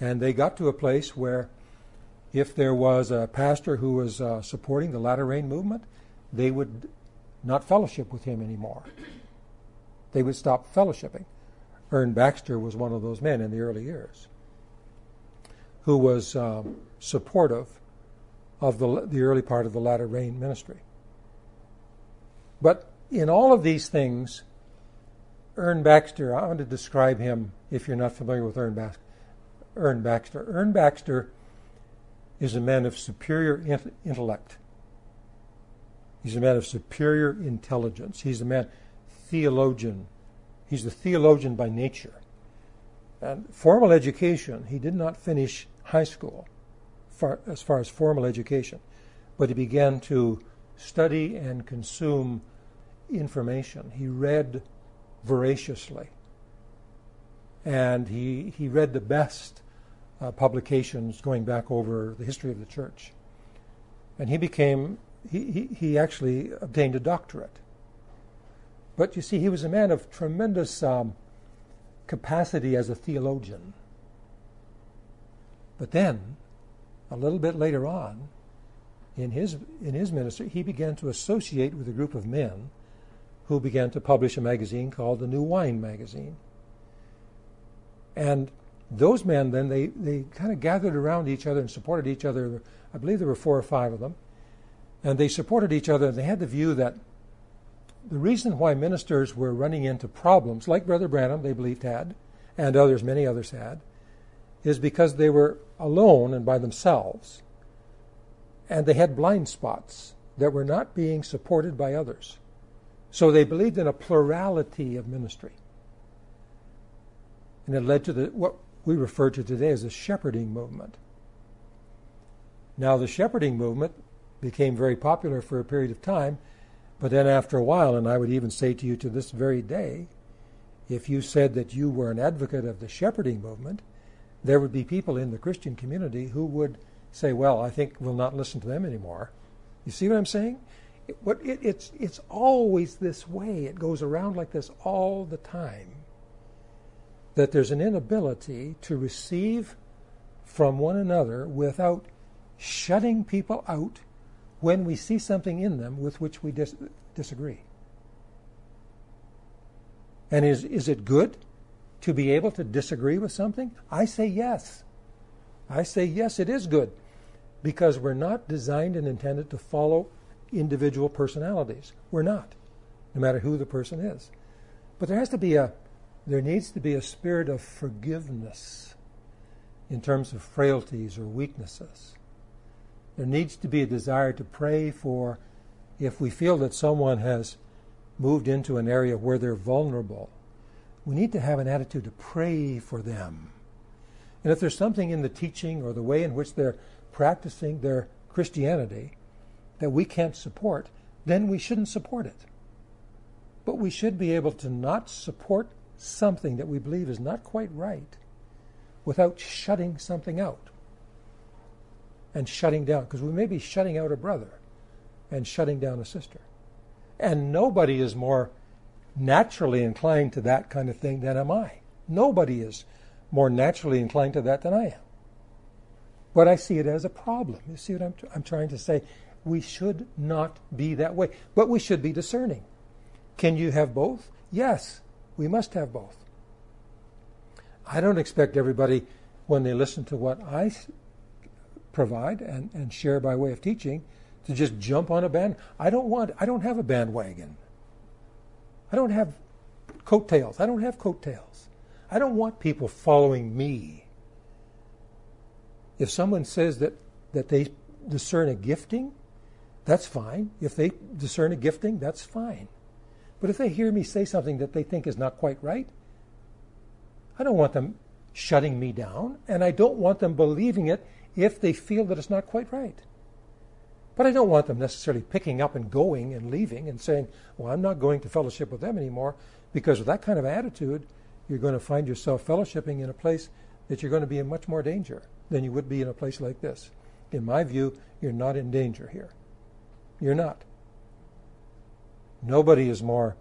And 0.01 0.19
they 0.19 0.33
got 0.33 0.57
to 0.57 0.69
a 0.69 0.73
place 0.73 1.15
where 1.15 1.51
if 2.33 2.57
there 2.57 2.75
was 2.75 3.11
a 3.11 3.29
pastor 3.31 3.77
who 3.77 3.93
was 3.93 4.19
uh, 4.19 4.41
supporting 4.41 4.93
the 4.93 4.99
latter 4.99 5.27
rain 5.27 5.47
movement, 5.47 5.85
they 6.33 6.51
would 6.51 6.89
not 7.45 7.69
fellowship 7.69 8.11
with 8.15 8.25
him 8.25 8.41
anymore. 8.41 8.83
They 10.13 10.23
would 10.23 10.37
stop 10.37 10.75
fellowshipping. 10.75 11.27
Ern 11.93 12.15
Baxter 12.15 12.59
was 12.59 12.77
one 12.77 12.95
of 12.95 13.03
those 13.03 13.21
men 13.21 13.43
in 13.43 13.51
the 13.51 13.61
early 13.61 13.85
years 13.85 14.27
who 15.83 15.99
was 15.99 16.35
um, 16.35 16.77
supportive 16.99 17.69
of 18.59 18.79
the, 18.79 19.07
the 19.07 19.21
early 19.21 19.43
part 19.43 19.67
of 19.67 19.75
the 19.75 19.81
latter 19.81 20.07
rain 20.07 20.41
ministry. 20.41 20.81
But 22.63 22.91
in 23.11 23.29
all 23.29 23.53
of 23.53 23.63
these 23.63 23.89
things, 23.89 24.43
Ern 25.57 25.83
Baxter, 25.83 26.35
I 26.35 26.47
want 26.47 26.59
to 26.59 26.65
describe 26.65 27.19
him 27.19 27.53
if 27.71 27.87
you're 27.87 27.97
not 27.97 28.13
familiar 28.13 28.45
with 28.45 28.57
Ern 28.57 28.75
Baxter. 28.75 29.03
Ern 29.77 30.03
Baxter. 30.03 30.47
Ern 30.49 30.73
Baxter 30.73 31.31
is 32.39 32.55
a 32.55 32.61
man 32.61 32.87
of 32.87 32.99
superior 32.99 33.63
intellect. 34.05 34.59
He's 36.23 36.37
a 36.37 36.41
man 36.41 36.57
of 36.57 36.67
superior 36.67 37.31
intelligence. 37.31 38.23
He's 38.23 38.41
a 38.41 38.45
man 38.45 38.69
theologian. 39.09 40.07
He's 40.69 40.85
a 40.85 40.91
theologian 40.91 41.57
by 41.57 41.69
nature. 41.69 42.15
And 43.21 43.53
formal 43.55 43.93
education, 43.93 44.67
he 44.69 44.79
did 44.79 44.95
not 44.95 45.17
finish 45.17 45.67
high 45.85 46.05
school 46.05 46.47
far, 47.11 47.41
as 47.47 47.61
far 47.61 47.79
as 47.79 47.89
formal 47.89 48.25
education, 48.25 48.81
but 49.39 49.51
he 49.51 49.55
began 49.55 50.01
to 50.01 50.41
study 50.77 51.37
and 51.37 51.67
consume 51.67 52.41
information. 53.13 53.93
He 53.95 54.07
read 54.07 54.63
voraciously. 55.25 56.09
And 57.65 58.09
he, 58.09 58.55
he 58.57 58.69
read 58.69 58.93
the 58.93 59.01
best 59.01 59.63
uh, 60.21 60.31
publications 60.33 61.21
going 61.21 61.45
back 61.45 61.71
over 61.71 62.15
the 62.19 62.25
history 62.25 62.51
of 62.51 62.59
the 62.59 62.67
church. 62.67 63.13
And 64.19 64.29
he 64.29 64.37
became, 64.37 64.99
he, 65.31 65.51
he, 65.51 65.67
he 65.67 65.99
actually 65.99 66.53
obtained 66.61 66.95
a 66.95 67.01
doctorate. 67.01 67.59
But 68.97 69.17
you 69.17 69.23
see, 69.23 69.39
he 69.39 69.49
was 69.49 69.65
a 69.65 69.69
man 69.69 69.91
of 69.91 70.11
tremendous 70.11 70.83
um, 70.83 71.15
capacity 72.07 72.77
as 72.77 72.91
a 72.91 72.95
theologian. 72.95 73.73
But 75.79 75.93
then, 75.93 76.37
a 77.11 77.17
little 77.17 77.39
bit 77.39 77.57
later 77.57 77.87
on, 77.87 78.29
in 79.17 79.31
his, 79.31 79.57
in 79.83 79.95
his 79.95 80.13
ministry, 80.13 80.49
he 80.49 80.63
began 80.63 80.97
to 80.97 81.09
associate 81.09 81.75
with 81.75 81.89
a 81.89 81.93
group 81.93 82.15
of 82.15 82.27
men 82.27 82.71
who 83.51 83.59
began 83.59 83.91
to 83.91 84.01
publish 84.01 84.37
a 84.37 84.41
magazine 84.41 84.93
called 84.93 85.19
the 85.19 85.27
New 85.27 85.43
Wine 85.43 85.81
Magazine. 85.81 86.37
And 88.15 88.49
those 88.89 89.25
men 89.25 89.51
then 89.51 89.69
they, 89.69 89.89
they 89.89 90.25
kind 90.37 90.53
of 90.53 90.61
gathered 90.61 90.95
around 90.95 91.29
each 91.29 91.49
other 91.49 91.59
and 91.59 91.69
supported 91.69 92.09
each 92.09 92.25
other. 92.25 92.63
I 92.95 92.99
believe 92.99 93.19
there 93.19 93.27
were 93.27 93.35
four 93.35 93.59
or 93.59 93.63
five 93.63 93.93
of 93.93 93.99
them. 93.99 94.15
And 95.03 95.19
they 95.19 95.27
supported 95.27 95.73
each 95.73 95.89
other 95.89 96.07
and 96.07 96.17
they 96.17 96.23
had 96.23 96.39
the 96.39 96.47
view 96.47 96.75
that 96.75 96.95
the 98.09 98.19
reason 98.19 98.57
why 98.57 98.75
ministers 98.75 99.35
were 99.35 99.53
running 99.53 99.83
into 99.83 100.07
problems, 100.07 100.69
like 100.69 100.87
Brother 100.87 101.09
Branham, 101.09 101.43
they 101.43 101.53
believed 101.53 101.83
had, 101.83 102.15
and 102.57 102.77
others, 102.77 103.03
many 103.03 103.27
others 103.27 103.51
had, 103.51 103.81
is 104.63 104.79
because 104.79 105.17
they 105.17 105.29
were 105.29 105.59
alone 105.77 106.33
and 106.35 106.47
by 106.47 106.59
themselves. 106.59 107.43
And 108.69 108.87
they 108.87 108.95
had 108.95 109.17
blind 109.17 109.49
spots 109.49 110.15
that 110.39 110.53
were 110.53 110.65
not 110.65 110.95
being 110.95 111.25
supported 111.25 111.77
by 111.77 111.95
others. 111.95 112.39
So 113.11 113.31
they 113.31 113.45
believed 113.45 113.79
in 113.79 113.87
a 113.87 113.93
plurality 113.93 114.97
of 114.97 115.09
ministry. 115.09 115.53
And 117.67 117.75
it 117.75 117.83
led 117.83 118.05
to 118.05 118.13
the, 118.13 118.27
what 118.27 118.55
we 118.85 118.97
refer 118.97 119.31
to 119.31 119.43
today 119.43 119.71
as 119.71 119.83
the 119.83 119.91
shepherding 119.91 120.53
movement. 120.53 120.97
Now, 122.77 122.97
the 122.97 123.07
shepherding 123.07 123.57
movement 123.57 123.93
became 124.41 124.77
very 124.77 124.97
popular 124.97 125.43
for 125.43 125.61
a 125.61 125.65
period 125.65 125.91
of 125.91 126.01
time, 126.01 126.39
but 126.99 127.11
then 127.11 127.27
after 127.27 127.57
a 127.57 127.65
while, 127.65 127.95
and 127.95 128.09
I 128.09 128.19
would 128.19 128.31
even 128.31 128.51
say 128.51 128.75
to 128.75 128.87
you 128.87 128.97
to 128.97 129.09
this 129.09 129.31
very 129.31 129.63
day, 129.63 130.09
if 130.89 131.09
you 131.09 131.23
said 131.23 131.55
that 131.55 131.75
you 131.75 131.91
were 131.91 132.11
an 132.11 132.19
advocate 132.19 132.65
of 132.65 132.81
the 132.81 132.89
shepherding 132.89 133.41
movement, 133.41 133.83
there 134.43 134.59
would 134.59 134.73
be 134.73 134.85
people 134.85 135.17
in 135.17 135.31
the 135.31 135.39
Christian 135.39 135.77
community 135.77 136.29
who 136.29 136.45
would 136.47 136.79
say, 137.13 137.33
Well, 137.33 137.61
I 137.61 137.71
think 137.71 137.95
we'll 138.01 138.15
not 138.15 138.37
listen 138.37 138.61
to 138.61 138.69
them 138.69 138.85
anymore. 138.85 139.31
You 139.85 139.93
see 139.93 140.09
what 140.09 140.17
I'm 140.17 140.27
saying? 140.27 140.59
What, 141.23 141.45
it, 141.45 141.61
it's, 141.63 141.93
it's 141.99 142.21
always 142.29 142.97
this 142.97 143.29
way. 143.29 143.67
It 143.67 143.79
goes 143.79 144.03
around 144.03 144.37
like 144.37 144.51
this 144.51 144.71
all 144.85 145.25
the 145.25 145.37
time 145.39 145.93
that 147.35 147.53
there's 147.53 147.71
an 147.71 147.81
inability 147.81 148.77
to 148.83 148.97
receive 148.97 149.77
from 150.45 150.79
one 150.79 150.97
another 150.97 151.47
without 151.47 152.05
shutting 152.59 153.25
people 153.25 153.65
out 153.69 154.01
when 154.61 154.85
we 154.85 154.97
see 154.97 155.19
something 155.19 155.61
in 155.61 155.79
them 155.79 156.01
with 156.01 156.21
which 156.21 156.43
we 156.43 156.53
dis- 156.53 156.75
disagree. 157.15 157.61
And 160.31 160.45
is, 160.45 160.65
is 160.65 160.89
it 160.89 161.05
good 161.05 161.39
to 162.03 162.13
be 162.13 162.31
able 162.33 162.51
to 162.53 162.65
disagree 162.65 163.19
with 163.19 163.33
something? 163.33 163.73
I 163.91 164.05
say 164.05 164.27
yes. 164.27 164.85
I 165.69 165.83
say 165.83 166.05
yes, 166.05 166.39
it 166.39 166.49
is 166.49 166.67
good 166.67 166.93
because 167.63 167.99
we're 167.99 168.15
not 168.15 168.49
designed 168.49 168.97
and 168.97 169.07
intended 169.07 169.51
to 169.51 169.59
follow 169.59 170.09
individual 170.53 171.09
personalities. 171.09 171.93
We're 172.11 172.23
not, 172.23 172.55
no 173.15 173.21
matter 173.21 173.41
who 173.41 173.57
the 173.57 173.67
person 173.67 174.01
is. 174.01 174.31
But 174.99 175.09
there 175.09 175.19
has 175.19 175.29
to 175.31 175.39
be 175.39 175.55
a, 175.55 175.73
there 176.27 176.43
needs 176.43 176.71
to 176.73 176.81
be 176.81 176.95
a 176.95 177.03
spirit 177.03 177.49
of 177.49 177.61
forgiveness 177.61 178.95
in 179.89 180.01
terms 180.01 180.33
of 180.33 180.43
frailties 180.43 181.19
or 181.19 181.25
weaknesses. 181.25 182.15
There 183.17 183.27
needs 183.27 183.57
to 183.57 183.69
be 183.69 183.83
a 183.83 183.87
desire 183.87 184.33
to 184.33 184.45
pray 184.45 184.91
for 184.91 185.39
if 185.99 186.21
we 186.21 186.31
feel 186.31 186.57
that 186.59 186.75
someone 186.75 187.19
has 187.19 187.57
moved 188.19 188.49
into 188.49 188.77
an 188.77 188.89
area 188.89 189.17
where 189.17 189.39
they're 189.39 189.55
vulnerable. 189.55 190.31
We 191.05 191.15
need 191.15 191.33
to 191.33 191.41
have 191.41 191.59
an 191.59 191.69
attitude 191.69 192.05
to 192.05 192.11
pray 192.11 192.79
for 192.79 193.03
them. 193.03 193.53
And 194.45 194.53
if 194.53 194.61
there's 194.61 194.77
something 194.77 195.11
in 195.11 195.23
the 195.23 195.29
teaching 195.29 195.83
or 195.83 195.93
the 195.93 196.03
way 196.03 196.23
in 196.23 196.35
which 196.35 196.55
they're 196.55 196.77
practicing 197.13 197.81
their 197.81 198.09
Christianity 198.29 199.13
that 199.81 199.91
we 199.91 200.05
can't 200.05 200.37
support, 200.37 200.89
then 201.27 201.49
we 201.49 201.59
shouldn't 201.59 201.89
support 201.89 202.27
it. 202.27 202.47
But 203.65 203.79
we 203.79 203.91
should 203.91 204.19
be 204.19 204.35
able 204.35 204.53
to 204.53 204.71
not 204.71 205.11
support 205.11 205.69
something 205.97 206.57
that 206.57 206.69
we 206.69 206.79
believe 206.79 207.09
is 207.09 207.21
not 207.21 207.45
quite 207.45 207.71
right 207.75 208.17
without 209.05 209.39
shutting 209.39 209.99
something 209.99 210.41
out 210.41 210.71
and 212.33 212.49
shutting 212.49 212.85
down, 212.85 213.05
because 213.05 213.23
we 213.23 213.33
may 213.33 213.47
be 213.47 213.59
shutting 213.59 213.99
out 213.99 214.13
a 214.13 214.17
brother 214.17 214.61
and 215.31 215.47
shutting 215.47 215.81
down 215.81 215.99
a 215.99 216.05
sister. 216.05 216.41
And 217.19 217.53
nobody 217.53 218.01
is 218.01 218.15
more 218.15 218.51
naturally 219.17 219.83
inclined 219.83 220.33
to 220.35 220.41
that 220.43 220.71
kind 220.71 220.89
of 220.89 220.97
thing 220.97 221.21
than 221.21 221.37
am 221.37 221.51
I. 221.51 221.81
Nobody 222.09 222.61
is 222.61 222.85
more 223.31 223.51
naturally 223.51 224.01
inclined 224.01 224.35
to 224.35 224.43
that 224.43 224.63
than 224.63 224.73
I 224.73 224.85
am. 224.87 225.01
But 226.33 226.49
I 226.49 226.57
see 226.57 226.79
it 226.79 226.87
as 226.87 227.05
a 227.05 227.11
problem. 227.11 227.61
You 227.69 227.77
see 227.77 227.93
what 227.95 228.03
I'm, 228.03 228.15
I'm 228.35 228.43
trying 228.43 228.69
to 228.69 228.79
say? 228.79 229.03
We 229.45 229.61
should 229.61 230.07
not 230.17 230.59
be 230.75 230.95
that 230.95 231.15
way, 231.15 231.31
but 231.55 231.69
we 231.69 231.79
should 231.79 232.03
be 232.03 232.13
discerning. 232.13 232.65
Can 233.37 233.57
you 233.57 233.71
have 233.71 233.95
both? 233.95 234.31
Yes, 234.53 235.01
we 235.37 235.49
must 235.49 235.75
have 235.75 235.93
both. 235.93 236.17
I 237.87 238.01
don't 238.01 238.19
expect 238.19 238.57
everybody, 238.57 239.07
when 239.47 239.63
they 239.65 239.75
listen 239.75 240.05
to 240.05 240.17
what 240.17 240.41
I 240.45 240.71
provide 241.93 242.41
and, 242.41 242.71
and 242.73 242.93
share 242.93 243.19
by 243.19 243.35
way 243.35 243.51
of 243.51 243.61
teaching, 243.61 244.05
to 244.47 244.55
just 244.55 244.79
jump 244.79 245.11
on 245.11 245.25
a 245.25 245.29
band. 245.29 245.57
I 245.79 245.91
don't 245.91 246.07
want. 246.07 246.31
I 246.39 246.47
don't 246.47 246.63
have 246.63 246.79
a 246.79 246.83
bandwagon. 246.83 247.57
I 248.93 248.97
don't 248.97 249.11
have 249.11 249.35
coattails. 250.05 250.61
I 250.61 250.67
don't 250.67 250.83
have 250.83 250.99
coattails. 250.99 251.69
I 252.11 252.19
don't 252.19 252.37
want 252.37 252.61
people 252.61 252.89
following 252.89 253.57
me. 253.57 254.05
If 255.99 256.11
someone 256.11 256.45
says 256.45 256.79
that, 256.79 256.95
that 257.33 257.49
they 257.49 257.69
discern 258.09 258.49
a 258.49 258.55
gifting, 258.55 259.13
that's 259.91 260.07
fine. 260.07 260.51
If 260.61 260.77
they 260.77 260.93
discern 261.17 261.53
a 261.53 261.57
gifting, 261.57 261.99
that's 261.99 262.25
fine. 262.25 262.69
But 263.41 263.51
if 263.51 263.59
they 263.59 263.69
hear 263.69 263.91
me 263.91 264.03
say 264.03 264.25
something 264.25 264.59
that 264.59 264.73
they 264.73 264.83
think 264.83 265.07
is 265.07 265.19
not 265.19 265.39
quite 265.39 265.59
right, 265.63 265.89
I 267.39 267.43
don't 267.43 267.57
want 267.57 267.73
them 267.73 267.97
shutting 268.33 268.79
me 268.79 268.93
down, 268.93 269.39
and 269.49 269.65
I 269.65 269.71
don't 269.71 269.97
want 269.97 270.21
them 270.21 270.35
believing 270.35 270.87
it 270.87 271.05
if 271.35 271.61
they 271.61 271.73
feel 271.73 272.05
that 272.05 272.19
it's 272.19 272.31
not 272.31 272.47
quite 272.47 272.73
right. 272.73 272.99
But 274.15 274.27
I 274.27 274.33
don't 274.33 274.49
want 274.49 274.67
them 274.67 274.79
necessarily 274.79 275.23
picking 275.23 275.61
up 275.61 275.75
and 275.75 275.91
going 275.91 276.35
and 276.35 276.51
leaving 276.51 276.89
and 276.89 277.01
saying, 277.01 277.29
Well, 277.57 277.73
I'm 277.73 277.83
not 277.83 277.99
going 277.99 278.21
to 278.21 278.29
fellowship 278.29 278.71
with 278.71 278.83
them 278.83 278.99
anymore, 278.99 279.37
because 279.73 279.99
with 279.99 280.07
that 280.07 280.23
kind 280.23 280.39
of 280.39 280.45
attitude, 280.45 281.07
you're 281.49 281.59
going 281.59 281.75
to 281.75 281.81
find 281.81 282.07
yourself 282.07 282.47
fellowshipping 282.47 283.03
in 283.03 283.11
a 283.11 283.15
place 283.15 283.49
that 283.89 284.03
you're 284.03 284.11
going 284.11 284.21
to 284.21 284.27
be 284.27 284.39
in 284.39 284.49
much 284.49 284.69
more 284.69 284.83
danger 284.83 285.23
than 285.51 285.65
you 285.65 285.73
would 285.73 285.89
be 285.89 286.03
in 286.03 286.09
a 286.09 286.15
place 286.15 286.41
like 286.41 286.61
this. 286.61 286.91
In 287.33 287.45
my 287.45 287.65
view, 287.65 287.99
you're 288.21 288.33
not 288.33 288.57
in 288.57 288.71
danger 288.71 289.09
here. 289.11 289.31
You're 290.21 290.35
not. 290.35 290.65
Nobody 292.43 292.89
is 292.89 293.03
more 293.03 293.37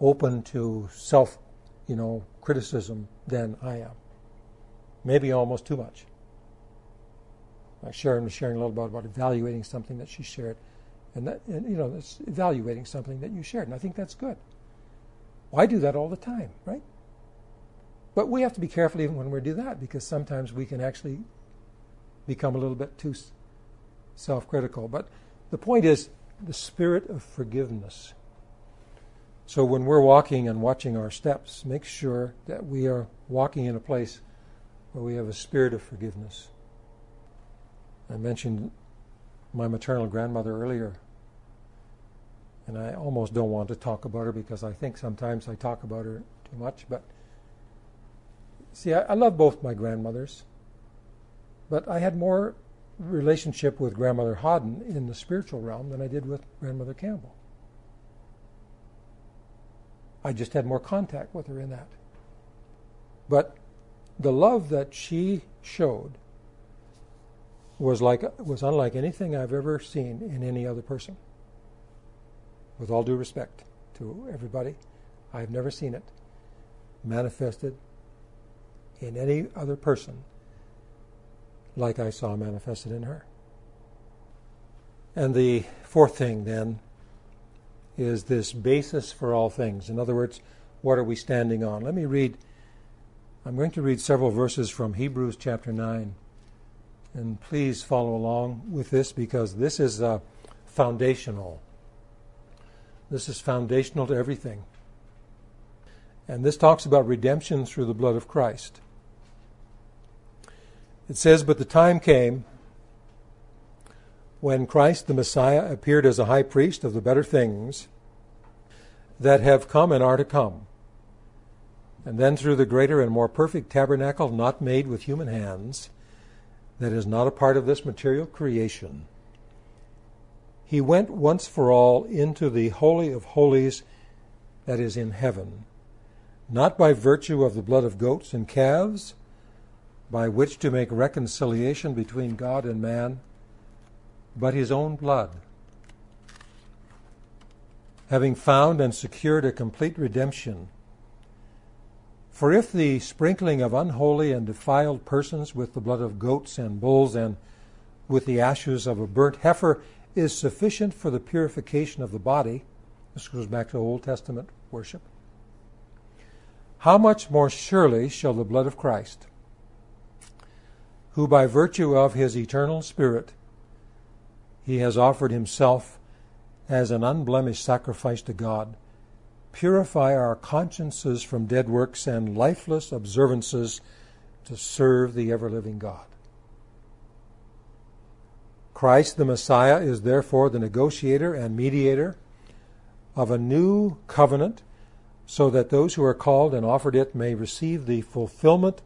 open 0.00 0.42
to 0.42 0.88
self, 0.92 1.38
you 1.86 1.96
know, 1.96 2.24
criticism 2.40 3.08
than 3.26 3.56
I 3.62 3.78
am. 3.78 3.92
Maybe 5.04 5.32
almost 5.32 5.66
too 5.66 5.76
much. 5.76 6.06
Like 7.82 7.94
Sharon 7.94 8.24
was 8.24 8.32
sharing 8.32 8.56
a 8.56 8.58
little 8.58 8.72
bit 8.72 8.84
about 8.84 9.04
evaluating 9.04 9.62
something 9.62 9.98
that 9.98 10.08
she 10.08 10.22
shared, 10.22 10.56
and 11.14 11.26
that, 11.26 11.40
and, 11.46 11.68
you 11.70 11.76
know, 11.76 11.94
it's 11.96 12.18
evaluating 12.26 12.84
something 12.84 13.20
that 13.20 13.30
you 13.30 13.42
shared, 13.42 13.68
and 13.68 13.74
I 13.74 13.78
think 13.78 13.94
that's 13.94 14.14
good. 14.14 14.36
Well, 15.50 15.62
I 15.62 15.66
do 15.66 15.78
that 15.80 15.94
all 15.94 16.08
the 16.08 16.16
time, 16.16 16.50
right? 16.64 16.82
But 18.14 18.28
we 18.28 18.42
have 18.42 18.54
to 18.54 18.60
be 18.60 18.68
careful 18.68 19.00
even 19.02 19.14
when 19.14 19.30
we 19.30 19.40
do 19.40 19.54
that 19.54 19.78
because 19.78 20.04
sometimes 20.04 20.52
we 20.52 20.64
can 20.64 20.80
actually 20.80 21.20
become 22.26 22.54
a 22.54 22.58
little 22.58 22.74
bit 22.74 22.96
too 22.98 23.14
self 24.14 24.48
critical. 24.48 24.88
But 24.88 25.08
the 25.50 25.58
point 25.58 25.84
is 25.84 26.10
the 26.44 26.52
spirit 26.52 27.08
of 27.08 27.22
forgiveness. 27.22 28.14
So 29.46 29.64
when 29.64 29.84
we're 29.84 30.00
walking 30.00 30.48
and 30.48 30.60
watching 30.60 30.96
our 30.96 31.10
steps, 31.10 31.64
make 31.64 31.84
sure 31.84 32.34
that 32.46 32.66
we 32.66 32.86
are 32.86 33.06
walking 33.28 33.64
in 33.64 33.76
a 33.76 33.80
place 33.80 34.20
where 34.92 35.04
we 35.04 35.14
have 35.14 35.28
a 35.28 35.32
spirit 35.32 35.72
of 35.72 35.82
forgiveness. 35.82 36.48
I 38.10 38.16
mentioned 38.16 38.70
my 39.52 39.68
maternal 39.68 40.06
grandmother 40.06 40.60
earlier, 40.60 40.94
and 42.66 42.76
I 42.76 42.94
almost 42.94 43.34
don't 43.34 43.50
want 43.50 43.68
to 43.68 43.76
talk 43.76 44.04
about 44.04 44.24
her 44.26 44.32
because 44.32 44.64
I 44.64 44.72
think 44.72 44.98
sometimes 44.98 45.48
I 45.48 45.54
talk 45.54 45.84
about 45.84 46.04
her 46.04 46.22
too 46.50 46.56
much, 46.58 46.86
but 46.88 47.02
See, 48.76 48.92
I, 48.92 49.00
I 49.04 49.14
love 49.14 49.38
both 49.38 49.62
my 49.62 49.72
grandmothers, 49.72 50.44
but 51.70 51.88
I 51.88 51.98
had 51.98 52.14
more 52.14 52.54
relationship 52.98 53.78
with 53.78 53.94
grandmother 53.94 54.36
Hodden 54.36 54.82
in 54.88 55.06
the 55.06 55.14
spiritual 55.14 55.60
realm 55.60 55.90
than 55.90 56.00
I 56.00 56.06
did 56.06 56.26
with 56.26 56.44
grandmother 56.60 56.94
Campbell. 56.94 57.34
I 60.24 60.32
just 60.32 60.54
had 60.54 60.66
more 60.66 60.80
contact 60.80 61.34
with 61.34 61.46
her 61.46 61.60
in 61.60 61.70
that. 61.70 61.88
But 63.28 63.56
the 64.18 64.32
love 64.32 64.70
that 64.70 64.94
she 64.94 65.42
showed 65.62 66.12
was 67.78 68.00
like 68.00 68.24
was 68.38 68.62
unlike 68.62 68.96
anything 68.96 69.36
I've 69.36 69.52
ever 69.52 69.78
seen 69.78 70.22
in 70.22 70.42
any 70.42 70.66
other 70.66 70.82
person. 70.82 71.16
With 72.78 72.90
all 72.90 73.02
due 73.02 73.16
respect 73.16 73.64
to 73.98 74.28
everybody, 74.32 74.74
I've 75.32 75.50
never 75.50 75.70
seen 75.70 75.94
it 75.94 76.04
manifested 77.04 77.76
in 79.00 79.16
any 79.16 79.46
other 79.54 79.76
person 79.76 80.24
like 81.76 81.98
I 81.98 82.10
saw 82.10 82.34
manifested 82.36 82.92
in 82.92 83.02
her. 83.04 83.24
And 85.14 85.34
the 85.34 85.64
fourth 85.82 86.16
thing 86.16 86.44
then 86.44 86.80
is 87.96 88.24
this 88.24 88.52
basis 88.52 89.12
for 89.12 89.32
all 89.32 89.50
things. 89.50 89.88
In 89.88 89.98
other 89.98 90.14
words, 90.14 90.40
what 90.82 90.98
are 90.98 91.04
we 91.04 91.16
standing 91.16 91.64
on? 91.64 91.82
Let 91.82 91.94
me 91.94 92.04
read, 92.04 92.36
I'm 93.44 93.56
going 93.56 93.70
to 93.72 93.82
read 93.82 94.00
several 94.00 94.30
verses 94.30 94.68
from 94.68 94.94
Hebrews 94.94 95.36
chapter 95.36 95.72
9. 95.72 96.14
And 97.14 97.40
please 97.40 97.82
follow 97.82 98.14
along 98.14 98.62
with 98.70 98.90
this 98.90 99.12
because 99.12 99.56
this 99.56 99.80
is 99.80 100.02
uh, 100.02 100.20
foundational. 100.66 101.62
This 103.10 103.28
is 103.28 103.40
foundational 103.40 104.06
to 104.08 104.14
everything. 104.14 104.64
And 106.28 106.44
this 106.44 106.58
talks 106.58 106.84
about 106.84 107.06
redemption 107.06 107.64
through 107.64 107.86
the 107.86 107.94
blood 107.94 108.16
of 108.16 108.28
Christ. 108.28 108.80
It 111.08 111.16
says, 111.16 111.44
But 111.44 111.58
the 111.58 111.64
time 111.64 112.00
came 112.00 112.44
when 114.40 114.66
Christ 114.66 115.06
the 115.06 115.14
Messiah 115.14 115.70
appeared 115.70 116.04
as 116.04 116.18
a 116.18 116.26
high 116.26 116.42
priest 116.42 116.84
of 116.84 116.92
the 116.92 117.00
better 117.00 117.24
things 117.24 117.88
that 119.18 119.40
have 119.40 119.68
come 119.68 119.92
and 119.92 120.02
are 120.02 120.16
to 120.16 120.24
come. 120.24 120.66
And 122.04 122.18
then 122.18 122.36
through 122.36 122.56
the 122.56 122.66
greater 122.66 123.00
and 123.00 123.10
more 123.10 123.28
perfect 123.28 123.70
tabernacle, 123.70 124.30
not 124.30 124.62
made 124.62 124.86
with 124.86 125.04
human 125.04 125.28
hands, 125.28 125.90
that 126.78 126.92
is 126.92 127.06
not 127.06 127.26
a 127.26 127.32
part 127.32 127.56
of 127.56 127.66
this 127.66 127.84
material 127.84 128.26
creation, 128.26 129.06
he 130.64 130.80
went 130.80 131.10
once 131.10 131.46
for 131.46 131.70
all 131.70 132.04
into 132.04 132.50
the 132.50 132.70
Holy 132.70 133.12
of 133.12 133.24
Holies 133.24 133.82
that 134.66 134.80
is 134.80 134.96
in 134.96 135.12
heaven, 135.12 135.64
not 136.48 136.76
by 136.76 136.92
virtue 136.92 137.44
of 137.44 137.54
the 137.54 137.62
blood 137.62 137.84
of 137.84 137.98
goats 137.98 138.34
and 138.34 138.48
calves 138.48 139.14
by 140.10 140.28
which 140.28 140.58
to 140.58 140.70
make 140.70 140.90
reconciliation 140.90 141.94
between 141.94 142.36
God 142.36 142.64
and 142.64 142.80
man, 142.80 143.20
but 144.36 144.54
his 144.54 144.70
own 144.70 144.96
blood. 144.96 145.30
Having 148.08 148.36
found 148.36 148.80
and 148.80 148.94
secured 148.94 149.44
a 149.44 149.50
complete 149.50 149.98
redemption. 149.98 150.68
For 152.30 152.52
if 152.52 152.70
the 152.70 153.00
sprinkling 153.00 153.62
of 153.62 153.74
unholy 153.74 154.30
and 154.30 154.46
defiled 154.46 155.04
persons 155.04 155.54
with 155.54 155.74
the 155.74 155.80
blood 155.80 156.00
of 156.00 156.18
goats 156.18 156.58
and 156.58 156.80
bulls 156.80 157.16
and 157.16 157.36
with 158.08 158.26
the 158.26 158.40
ashes 158.40 158.86
of 158.86 159.00
a 159.00 159.06
burnt 159.06 159.36
heifer 159.36 159.82
is 160.14 160.36
sufficient 160.36 160.94
for 160.94 161.10
the 161.10 161.18
purification 161.18 162.02
of 162.02 162.12
the 162.12 162.18
body, 162.18 162.64
this 163.14 163.28
goes 163.28 163.46
back 163.46 163.70
to 163.70 163.78
Old 163.78 164.02
Testament 164.02 164.50
worship, 164.70 165.02
how 166.78 166.98
much 166.98 167.30
more 167.30 167.50
surely 167.50 168.08
shall 168.08 168.34
the 168.34 168.44
blood 168.44 168.66
of 168.66 168.76
Christ, 168.76 169.26
who 171.16 171.26
by 171.26 171.46
virtue 171.46 171.96
of 171.96 172.12
his 172.12 172.36
eternal 172.36 172.82
Spirit 172.82 173.32
he 174.66 174.78
has 174.78 174.98
offered 174.98 175.30
himself 175.30 175.98
as 176.68 176.90
an 176.90 177.02
unblemished 177.02 177.64
sacrifice 177.64 178.20
to 178.20 178.34
God, 178.34 178.76
purify 179.50 180.14
our 180.14 180.36
consciences 180.36 181.22
from 181.22 181.46
dead 181.46 181.70
works 181.70 182.06
and 182.06 182.36
lifeless 182.36 182.92
observances 182.92 183.80
to 184.44 184.58
serve 184.58 185.14
the 185.14 185.32
ever 185.32 185.48
living 185.48 185.78
God. 185.78 186.04
Christ 188.74 189.16
the 189.16 189.24
Messiah 189.24 189.78
is 189.78 190.02
therefore 190.02 190.50
the 190.50 190.58
negotiator 190.58 191.32
and 191.32 191.56
mediator 191.56 192.18
of 193.14 193.30
a 193.30 193.38
new 193.38 193.96
covenant 194.06 194.62
so 195.24 195.48
that 195.48 195.70
those 195.70 195.94
who 195.94 196.04
are 196.04 196.12
called 196.12 196.52
and 196.52 196.66
offered 196.66 196.94
it 196.94 197.14
may 197.14 197.34
receive 197.34 197.86
the 197.86 198.02
fulfillment 198.02 198.82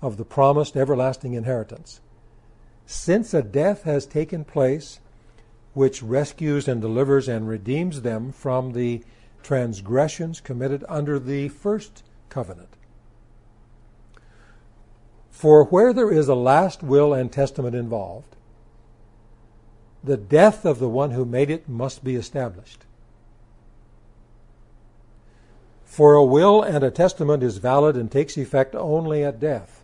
of 0.00 0.16
the 0.16 0.24
promised 0.24 0.76
everlasting 0.76 1.34
inheritance. 1.34 2.00
Since 2.86 3.34
a 3.34 3.42
death 3.42 3.82
has 3.82 4.06
taken 4.06 4.44
place 4.44 5.00
which 5.74 6.02
rescues 6.02 6.66
and 6.66 6.80
delivers 6.80 7.28
and 7.28 7.48
redeems 7.48 8.02
them 8.02 8.32
from 8.32 8.72
the 8.72 9.02
transgressions 9.42 10.40
committed 10.40 10.84
under 10.88 11.18
the 11.18 11.48
first 11.48 12.02
covenant. 12.28 12.70
For 15.30 15.64
where 15.64 15.92
there 15.92 16.10
is 16.10 16.28
a 16.28 16.34
last 16.34 16.82
will 16.82 17.14
and 17.14 17.30
testament 17.30 17.76
involved, 17.76 18.34
the 20.02 20.16
death 20.16 20.64
of 20.64 20.78
the 20.78 20.88
one 20.88 21.12
who 21.12 21.24
made 21.24 21.50
it 21.50 21.68
must 21.68 22.02
be 22.02 22.16
established. 22.16 22.84
For 25.84 26.14
a 26.14 26.24
will 26.24 26.62
and 26.62 26.84
a 26.84 26.90
testament 26.90 27.42
is 27.42 27.58
valid 27.58 27.96
and 27.96 28.10
takes 28.10 28.36
effect 28.36 28.74
only 28.74 29.24
at 29.24 29.40
death, 29.40 29.77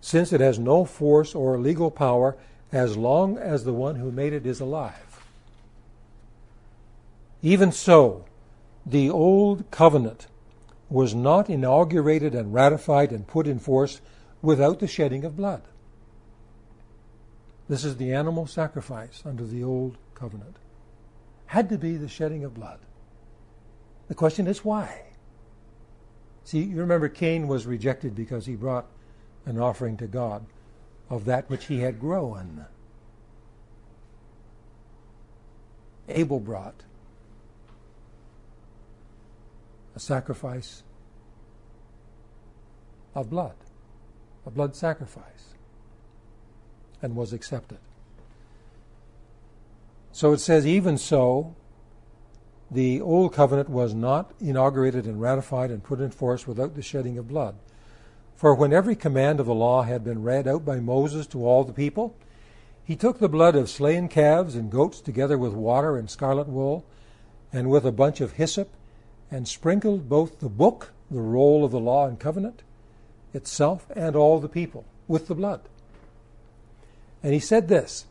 since 0.00 0.32
it 0.32 0.40
has 0.40 0.58
no 0.58 0.84
force 0.84 1.34
or 1.34 1.58
legal 1.58 1.90
power 1.90 2.36
as 2.72 2.96
long 2.96 3.36
as 3.36 3.64
the 3.64 3.72
one 3.72 3.96
who 3.96 4.10
made 4.10 4.32
it 4.32 4.46
is 4.46 4.60
alive. 4.60 5.24
Even 7.42 7.72
so, 7.72 8.24
the 8.84 9.10
old 9.10 9.70
covenant 9.70 10.26
was 10.88 11.14
not 11.14 11.48
inaugurated 11.48 12.34
and 12.34 12.52
ratified 12.52 13.12
and 13.12 13.26
put 13.26 13.46
in 13.46 13.58
force 13.58 14.00
without 14.42 14.80
the 14.80 14.86
shedding 14.86 15.24
of 15.24 15.36
blood. 15.36 15.62
This 17.68 17.84
is 17.84 17.96
the 17.96 18.12
animal 18.12 18.46
sacrifice 18.46 19.22
under 19.24 19.46
the 19.46 19.62
old 19.62 19.96
covenant. 20.14 20.56
Had 21.46 21.68
to 21.68 21.78
be 21.78 21.96
the 21.96 22.08
shedding 22.08 22.44
of 22.44 22.54
blood. 22.54 22.80
The 24.08 24.14
question 24.14 24.46
is 24.46 24.64
why? 24.64 25.02
See, 26.42 26.62
you 26.62 26.76
remember 26.78 27.08
Cain 27.08 27.46
was 27.46 27.66
rejected 27.66 28.14
because 28.14 28.46
he 28.46 28.56
brought 28.56 28.86
an 29.46 29.58
offering 29.58 29.96
to 29.98 30.06
God 30.06 30.46
of 31.08 31.24
that 31.24 31.50
which 31.50 31.66
he 31.66 31.80
had 31.80 31.98
grown. 31.98 32.66
Abel 36.08 36.40
brought 36.40 36.82
a 39.94 40.00
sacrifice 40.00 40.82
of 43.14 43.30
blood, 43.30 43.56
a 44.46 44.50
blood 44.50 44.76
sacrifice, 44.76 45.54
and 47.02 47.16
was 47.16 47.32
accepted. 47.32 47.78
So 50.12 50.32
it 50.32 50.38
says, 50.38 50.66
even 50.66 50.98
so, 50.98 51.54
the 52.70 53.00
old 53.00 53.32
covenant 53.32 53.68
was 53.68 53.94
not 53.94 54.32
inaugurated 54.40 55.06
and 55.06 55.20
ratified 55.20 55.70
and 55.70 55.82
put 55.82 56.00
in 56.00 56.10
force 56.10 56.46
without 56.46 56.74
the 56.74 56.82
shedding 56.82 57.18
of 57.18 57.26
blood. 57.26 57.56
For 58.40 58.54
when 58.54 58.72
every 58.72 58.96
command 58.96 59.38
of 59.38 59.44
the 59.44 59.54
law 59.54 59.82
had 59.82 60.02
been 60.02 60.22
read 60.22 60.48
out 60.48 60.64
by 60.64 60.80
Moses 60.80 61.26
to 61.26 61.46
all 61.46 61.62
the 61.62 61.74
people, 61.74 62.16
he 62.82 62.96
took 62.96 63.18
the 63.18 63.28
blood 63.28 63.54
of 63.54 63.68
slain 63.68 64.08
calves 64.08 64.54
and 64.54 64.70
goats 64.70 65.02
together 65.02 65.36
with 65.36 65.52
water 65.52 65.98
and 65.98 66.08
scarlet 66.08 66.48
wool, 66.48 66.86
and 67.52 67.68
with 67.68 67.84
a 67.84 67.92
bunch 67.92 68.18
of 68.22 68.32
hyssop, 68.32 68.70
and 69.30 69.46
sprinkled 69.46 70.08
both 70.08 70.40
the 70.40 70.48
book, 70.48 70.92
the 71.10 71.20
roll 71.20 71.66
of 71.66 71.70
the 71.70 71.78
law 71.78 72.06
and 72.06 72.18
covenant, 72.18 72.62
itself, 73.34 73.86
and 73.94 74.16
all 74.16 74.40
the 74.40 74.48
people 74.48 74.86
with 75.06 75.26
the 75.26 75.34
blood. 75.34 75.60
And 77.22 77.34
he 77.34 77.40
said 77.40 77.68
this 77.68 78.06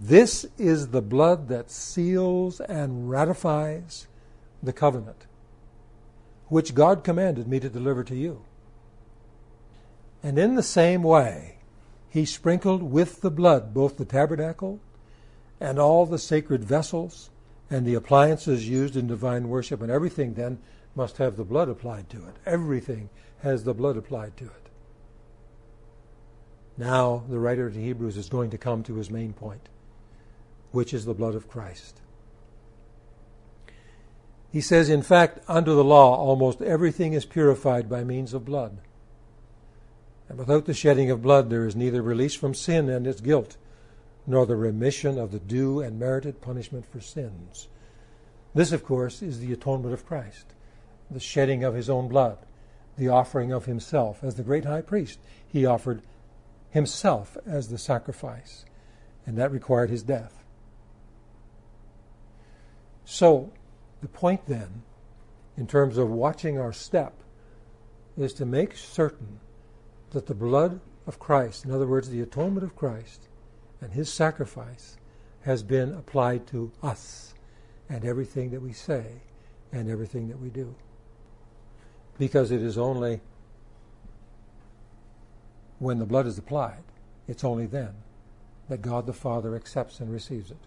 This 0.00 0.46
is 0.58 0.88
the 0.88 1.00
blood 1.00 1.46
that 1.46 1.70
seals 1.70 2.58
and 2.58 3.08
ratifies 3.08 4.08
the 4.60 4.72
covenant, 4.72 5.26
which 6.48 6.74
God 6.74 7.04
commanded 7.04 7.46
me 7.46 7.60
to 7.60 7.68
deliver 7.68 8.02
to 8.02 8.16
you. 8.16 8.42
And 10.22 10.38
in 10.38 10.54
the 10.54 10.62
same 10.62 11.02
way, 11.02 11.56
he 12.08 12.24
sprinkled 12.24 12.82
with 12.82 13.20
the 13.20 13.30
blood 13.30 13.72
both 13.72 13.96
the 13.96 14.04
tabernacle 14.04 14.80
and 15.60 15.78
all 15.78 16.06
the 16.06 16.18
sacred 16.18 16.64
vessels 16.64 17.30
and 17.70 17.86
the 17.86 17.94
appliances 17.94 18.68
used 18.68 18.96
in 18.96 19.06
divine 19.06 19.48
worship, 19.48 19.80
and 19.80 19.90
everything 19.90 20.34
then 20.34 20.58
must 20.94 21.18
have 21.18 21.36
the 21.36 21.44
blood 21.44 21.68
applied 21.68 22.10
to 22.10 22.16
it. 22.26 22.34
Everything 22.44 23.08
has 23.42 23.62
the 23.62 23.74
blood 23.74 23.96
applied 23.96 24.36
to 24.36 24.44
it. 24.44 24.70
Now, 26.76 27.22
the 27.28 27.38
writer 27.38 27.70
to 27.70 27.78
Hebrews 27.78 28.16
is 28.16 28.28
going 28.28 28.50
to 28.50 28.58
come 28.58 28.82
to 28.84 28.96
his 28.96 29.10
main 29.10 29.32
point, 29.32 29.68
which 30.72 30.92
is 30.92 31.04
the 31.04 31.14
blood 31.14 31.34
of 31.34 31.48
Christ. 31.48 32.00
He 34.50 34.60
says, 34.60 34.90
in 34.90 35.02
fact, 35.02 35.38
under 35.46 35.74
the 35.74 35.84
law, 35.84 36.16
almost 36.16 36.60
everything 36.60 37.12
is 37.12 37.24
purified 37.24 37.88
by 37.88 38.02
means 38.02 38.34
of 38.34 38.44
blood. 38.44 38.78
And 40.30 40.38
without 40.38 40.66
the 40.66 40.74
shedding 40.74 41.10
of 41.10 41.22
blood, 41.22 41.50
there 41.50 41.66
is 41.66 41.74
neither 41.74 42.02
release 42.02 42.36
from 42.36 42.54
sin 42.54 42.88
and 42.88 43.04
its 43.04 43.20
guilt, 43.20 43.56
nor 44.28 44.46
the 44.46 44.54
remission 44.54 45.18
of 45.18 45.32
the 45.32 45.40
due 45.40 45.80
and 45.80 45.98
merited 45.98 46.40
punishment 46.40 46.86
for 46.86 47.00
sins. 47.00 47.66
This, 48.54 48.70
of 48.70 48.84
course, 48.84 49.22
is 49.22 49.40
the 49.40 49.52
atonement 49.52 49.92
of 49.92 50.06
Christ, 50.06 50.54
the 51.10 51.18
shedding 51.18 51.64
of 51.64 51.74
his 51.74 51.90
own 51.90 52.06
blood, 52.06 52.38
the 52.96 53.08
offering 53.08 53.50
of 53.50 53.64
himself. 53.64 54.22
As 54.22 54.36
the 54.36 54.44
great 54.44 54.64
high 54.64 54.82
priest, 54.82 55.18
he 55.48 55.66
offered 55.66 56.00
himself 56.70 57.36
as 57.44 57.68
the 57.68 57.78
sacrifice, 57.78 58.64
and 59.26 59.36
that 59.36 59.50
required 59.50 59.90
his 59.90 60.04
death. 60.04 60.44
So, 63.04 63.50
the 64.00 64.06
point 64.06 64.46
then, 64.46 64.84
in 65.56 65.66
terms 65.66 65.98
of 65.98 66.08
watching 66.08 66.56
our 66.56 66.72
step, 66.72 67.14
is 68.16 68.32
to 68.34 68.46
make 68.46 68.76
certain 68.76 69.40
that 70.10 70.26
the 70.26 70.34
blood 70.34 70.80
of 71.06 71.18
Christ, 71.18 71.64
in 71.64 71.70
other 71.70 71.86
words, 71.86 72.08
the 72.08 72.20
atonement 72.20 72.64
of 72.64 72.76
Christ 72.76 73.28
and 73.80 73.92
his 73.92 74.12
sacrifice, 74.12 74.96
has 75.42 75.62
been 75.62 75.94
applied 75.94 76.46
to 76.48 76.70
us 76.82 77.34
and 77.88 78.04
everything 78.04 78.50
that 78.50 78.60
we 78.60 78.72
say 78.72 79.04
and 79.72 79.88
everything 79.88 80.28
that 80.28 80.38
we 80.38 80.50
do. 80.50 80.74
Because 82.18 82.50
it 82.50 82.60
is 82.60 82.76
only 82.76 83.20
when 85.78 85.98
the 85.98 86.04
blood 86.04 86.26
is 86.26 86.36
applied, 86.36 86.82
it's 87.26 87.44
only 87.44 87.66
then 87.66 87.94
that 88.68 88.82
God 88.82 89.06
the 89.06 89.12
Father 89.12 89.56
accepts 89.56 90.00
and 90.00 90.12
receives 90.12 90.50
it. 90.50 90.58